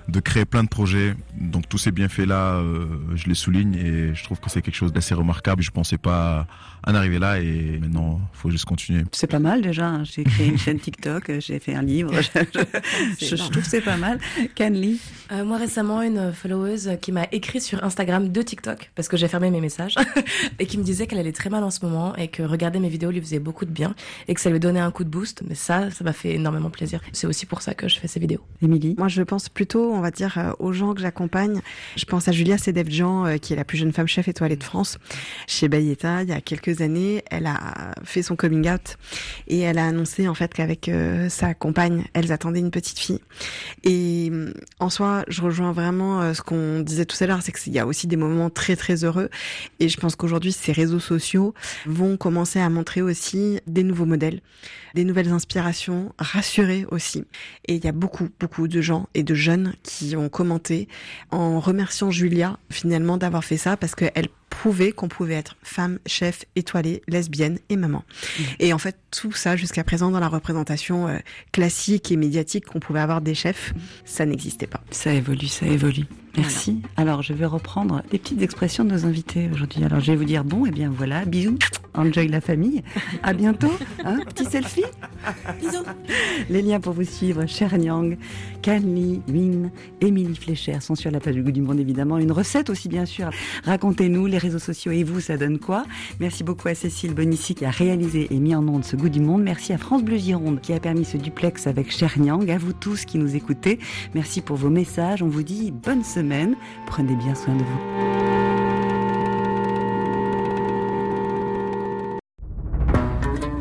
de 0.09 0.21
créer 0.21 0.44
plein 0.44 0.64
de 0.64 0.68
projets. 0.68 1.14
Donc 1.38 1.68
tous 1.68 1.79
ces 1.79 1.90
bienfaits-là, 1.92 2.55
euh, 2.57 2.87
je 3.14 3.27
les 3.29 3.35
souligne 3.35 3.75
et 3.75 4.14
je 4.14 4.25
trouve 4.25 4.40
que 4.40 4.49
c'est 4.51 4.62
quelque 4.62 4.75
chose 4.75 4.92
d'assez 4.92 5.14
remarquable. 5.14 5.62
Je 5.62 5.71
pensais 5.71 5.99
pas 5.99 6.47
en 6.87 6.94
arriver 6.94 7.18
là 7.18 7.40
et 7.40 7.79
maintenant, 7.81 8.21
faut 8.33 8.51
juste 8.51 8.64
continuer. 8.64 9.03
C'est 9.12 9.27
pas 9.27 9.38
mal 9.38 9.61
déjà. 9.62 9.87
hein. 9.88 10.05
J'ai 10.05 10.25
créé 10.25 10.47
une 10.49 10.57
chaîne 10.59 10.79
TikTok, 10.81 11.29
euh, 11.29 11.40
j'ai 11.40 11.59
fait 11.59 11.75
un 11.75 11.83
livre. 11.83 12.11
Je, 12.23 12.40
je- 12.55 13.27
je- 13.27 13.37
je 13.37 13.42
trouve 13.51 13.62
que 13.62 13.68
c'est 13.68 13.81
pas 13.81 13.97
mal. 13.97 14.18
Canly, 14.55 15.01
Euh, 15.31 15.44
moi 15.44 15.59
récemment, 15.59 16.01
une 16.03 16.33
followeuse 16.33 16.92
qui 17.03 17.12
m'a 17.12 17.27
écrit 17.33 17.61
sur 17.61 17.85
Instagram 17.85 18.31
de 18.31 18.42
TikTok 18.42 18.90
parce 18.94 19.09
que 19.09 19.16
j'ai 19.18 19.29
fermé 19.29 19.51
mes 19.51 19.61
messages 19.61 19.94
et 20.59 20.64
qui 20.66 20.79
me 20.79 20.83
disait 20.85 21.07
qu'elle 21.07 21.18
allait 21.18 21.33
très 21.33 21.51
mal 21.51 21.62
en 21.64 21.71
ce 21.71 21.85
moment 21.85 22.16
et 22.16 22.29
que 22.29 22.42
regarder 22.42 22.79
mes 22.79 22.88
vidéos 22.88 23.11
lui 23.11 23.21
faisait 23.21 23.38
beaucoup 23.40 23.66
de 23.66 23.71
bien 23.71 23.94
et 24.27 24.35
que 24.35 24.40
ça 24.40 24.49
lui 24.49 24.59
donnait 24.61 24.81
un 24.81 24.90
coup 24.90 25.05
de 25.05 25.11
boost. 25.11 25.42
Mais 25.47 25.55
ça, 25.55 25.90
ça 25.90 26.03
m'a 26.05 26.12
fait 26.14 26.35
énormément 26.35 26.71
plaisir. 26.71 27.01
C'est 27.12 27.27
aussi 27.27 27.44
pour 27.44 27.61
ça 27.61 27.75
que 27.75 27.88
je 27.88 27.99
fais 27.99 28.09
ces 28.09 28.21
vidéos. 28.21 28.40
Émilie. 28.62 28.94
Moi, 28.97 29.09
je 29.09 29.23
pense 29.23 29.49
plutôt, 29.51 29.92
on 29.99 30.01
va 30.01 30.11
dire, 30.11 30.39
euh, 30.39 30.53
aux 30.59 30.73
gens 30.73 30.95
que 30.95 31.01
j'accompagne. 31.01 31.61
Je 31.97 32.05
pense 32.05 32.29
à 32.29 32.33
Julia 32.33 32.59
Sedevjian, 32.59 33.27
euh, 33.27 33.37
qui 33.37 33.53
est 33.53 33.57
la 33.57 33.65
plus 33.65 33.79
jeune 33.79 33.93
femme 33.93 34.07
chef 34.07 34.29
étoilée 34.29 34.57
de 34.57 34.65
France, 34.65 34.99
chez 35.47 35.69
Bayeta, 35.69 36.23
il 36.23 36.29
y 36.29 36.33
a 36.33 36.41
quelques 36.41 36.81
années. 36.81 37.23
Elle 37.31 37.47
a 37.47 37.93
fait 38.05 38.23
son 38.23 38.37
coming 38.37 38.69
out 38.71 38.97
et 39.47 39.61
elle 39.61 39.79
a 39.79 39.87
annoncé, 39.87 40.29
en 40.29 40.35
fait, 40.35 40.55
qu'avec 40.55 40.89
euh, 40.89 41.29
sa 41.29 41.55
compagne, 41.55 42.05
elles 42.15 42.33
attendaient 42.33 42.61
une 42.61 42.71
petite 42.71 42.99
fille. 42.99 43.21
Et 43.85 44.31
euh, 44.33 44.53
en 44.79 44.91
soi, 44.91 45.25
je 45.29 45.43
rejoins 45.43 45.73
vraiment 45.73 46.33
ce 46.35 46.43
qu'on 46.43 46.81
disait 46.81 47.05
tout 47.05 47.17
à 47.21 47.27
l'heure, 47.27 47.43
c'est 47.43 47.53
qu'il 47.53 47.73
y 47.73 47.79
a 47.79 47.87
aussi 47.87 48.07
des 48.07 48.17
moments 48.17 48.51
très, 48.51 48.77
très 48.77 49.05
heureux. 49.05 49.29
Et 49.81 49.89
je 49.89 49.99
pense 49.99 50.17
qu'aujourd'hui, 50.17 50.53
ces 50.53 50.73
réseaux 50.73 51.01
sociaux 51.01 51.55
vont 51.87 52.17
commencer 52.17 52.61
à 52.61 52.69
montrer 52.71 53.03
aussi 53.03 53.61
des 53.67 53.83
nouveaux 53.83 54.07
modèles, 54.07 54.41
des 54.94 55.05
nouvelles 55.05 55.31
inspirations, 55.31 56.12
rassurer 56.18 56.87
aussi. 56.90 57.24
Et 57.66 57.74
il 57.77 57.85
y 57.85 57.88
a 57.88 57.92
beaucoup, 57.92 58.29
beaucoup 58.40 58.68
de 58.68 58.81
gens 58.81 59.09
et 59.14 59.22
de 59.22 59.35
jeunes 59.35 59.74
qui 59.83 60.16
ont 60.16 60.29
commenté 60.29 60.88
en 61.31 61.61
remerciant 61.61 62.11
Julia 62.11 62.59
finalement 62.70 63.16
d'avoir 63.16 63.44
fait 63.44 63.57
ça 63.57 63.77
parce 63.77 63.94
qu'elle 63.94 64.29
prouvait 64.51 64.92
qu'on 64.92 65.09
pouvait 65.09 65.35
être 65.35 65.57
femme, 65.62 65.98
chef, 66.07 66.44
étoilée, 66.57 67.03
lesbienne 67.07 67.59
et 67.68 67.77
maman. 67.77 68.05
Et 68.59 68.72
en 68.72 68.79
fait, 68.79 68.96
tout 69.11 69.33
ça 69.33 69.57
jusqu'à 69.57 69.85
présent 69.85 70.11
dans 70.11 70.20
la 70.20 70.29
représentation 70.29 71.09
euh, 71.09 71.18
classique 71.53 72.11
et 72.11 72.16
médiatique 72.16 72.66
qu'on 72.66 72.81
pouvait 72.81 73.01
avoir 73.01 73.20
des 73.20 73.35
chefs, 73.35 73.74
ça 74.05 74.27
n'existait 74.27 74.66
pas. 74.66 74.83
Ça 74.90 75.12
évolue, 75.12 75.48
ça 75.48 75.66
évolue. 75.66 76.05
Merci. 76.38 76.83
Alors, 76.96 77.22
je 77.22 77.33
vais 77.33 77.46
reprendre 77.46 78.03
des 78.11 78.18
petites 78.18 78.42
expressions 78.42 78.85
de 78.85 78.90
nos 78.92 79.07
invités 79.07 79.48
aujourd'hui. 79.53 79.85
Alors, 79.85 80.01
je 80.01 80.12
vais 80.12 80.16
vous 80.16 80.24
dire 80.24 80.44
bon, 80.44 80.66
et 80.66 80.70
bien 80.70 80.90
voilà, 80.94 81.24
bisous, 81.24 81.59
enjoy 81.94 82.29
la 82.29 82.40
famille. 82.40 82.83
À 83.22 83.33
bientôt. 83.33 83.72
Hein, 84.05 84.20
petit 84.29 84.44
selfie. 84.44 84.85
Bisous. 85.61 85.85
Les 86.48 86.62
liens 86.62 86.81
pour 86.81 86.92
vous 86.92 87.05
suivre, 87.05 87.46
Cher 87.46 87.77
Nyang, 87.77 88.16
Canly, 88.62 89.20
Win, 89.29 89.70
Émilie 90.01 90.37
Flécher 90.37 90.81
sont 90.81 90.94
sur 90.94 91.11
la 91.11 91.20
page 91.20 91.35
du 91.35 91.42
Goût 91.42 91.51
du 91.51 91.61
Monde, 91.61 91.81
évidemment. 91.81 92.18
Une 92.18 92.33
recette 92.33 92.70
aussi, 92.70 92.88
bien 92.88 93.05
sûr. 93.05 93.31
Racontez-nous, 93.64 94.27
les 94.27 94.38
réseaux 94.38 94.59
sociaux 94.59 94.92
et 94.92 95.05
vous, 95.05 95.20
ça 95.20 95.37
donne 95.37 95.59
quoi? 95.59 95.85
Merci 96.20 96.44
beaucoup 96.44 96.68
à 96.68 96.74
Cécile 96.74 97.14
Bonissi 97.14 97.55
qui 97.55 97.64
a 97.64 97.70
réalisé 97.70 98.29
et 98.31 98.38
mis 98.38 98.55
en 98.55 98.66
onde 98.68 98.85
ce 98.85 98.96
Goût 98.96 99.09
du 99.09 99.20
Monde. 99.20 99.42
Merci 99.42 99.72
à 99.72 99.79
France 99.79 100.05
Bleu 100.05 100.18
Gironde 100.18 100.61
qui 100.61 100.72
a 100.72 100.81
permis 100.81 101.05
ce 101.05 101.16
duplex 101.16 101.66
avec 101.66 101.90
Cher 101.90 102.18
Nyang. 102.18 102.48
À 102.51 102.59
vous 102.59 102.72
tous 102.72 103.05
qui 103.05 103.18
nous 103.18 103.35
écoutez, 103.35 103.79
merci 104.14 104.40
pour 104.40 104.57
vos 104.57 104.70
messages. 104.70 105.22
On 105.22 105.29
vous 105.29 105.42
dit 105.42 105.72
bonne 105.72 106.05
Prenez 106.87 107.14
bien 107.14 107.35
soin 107.35 107.55
de 107.55 107.62
vous. 107.64 108.58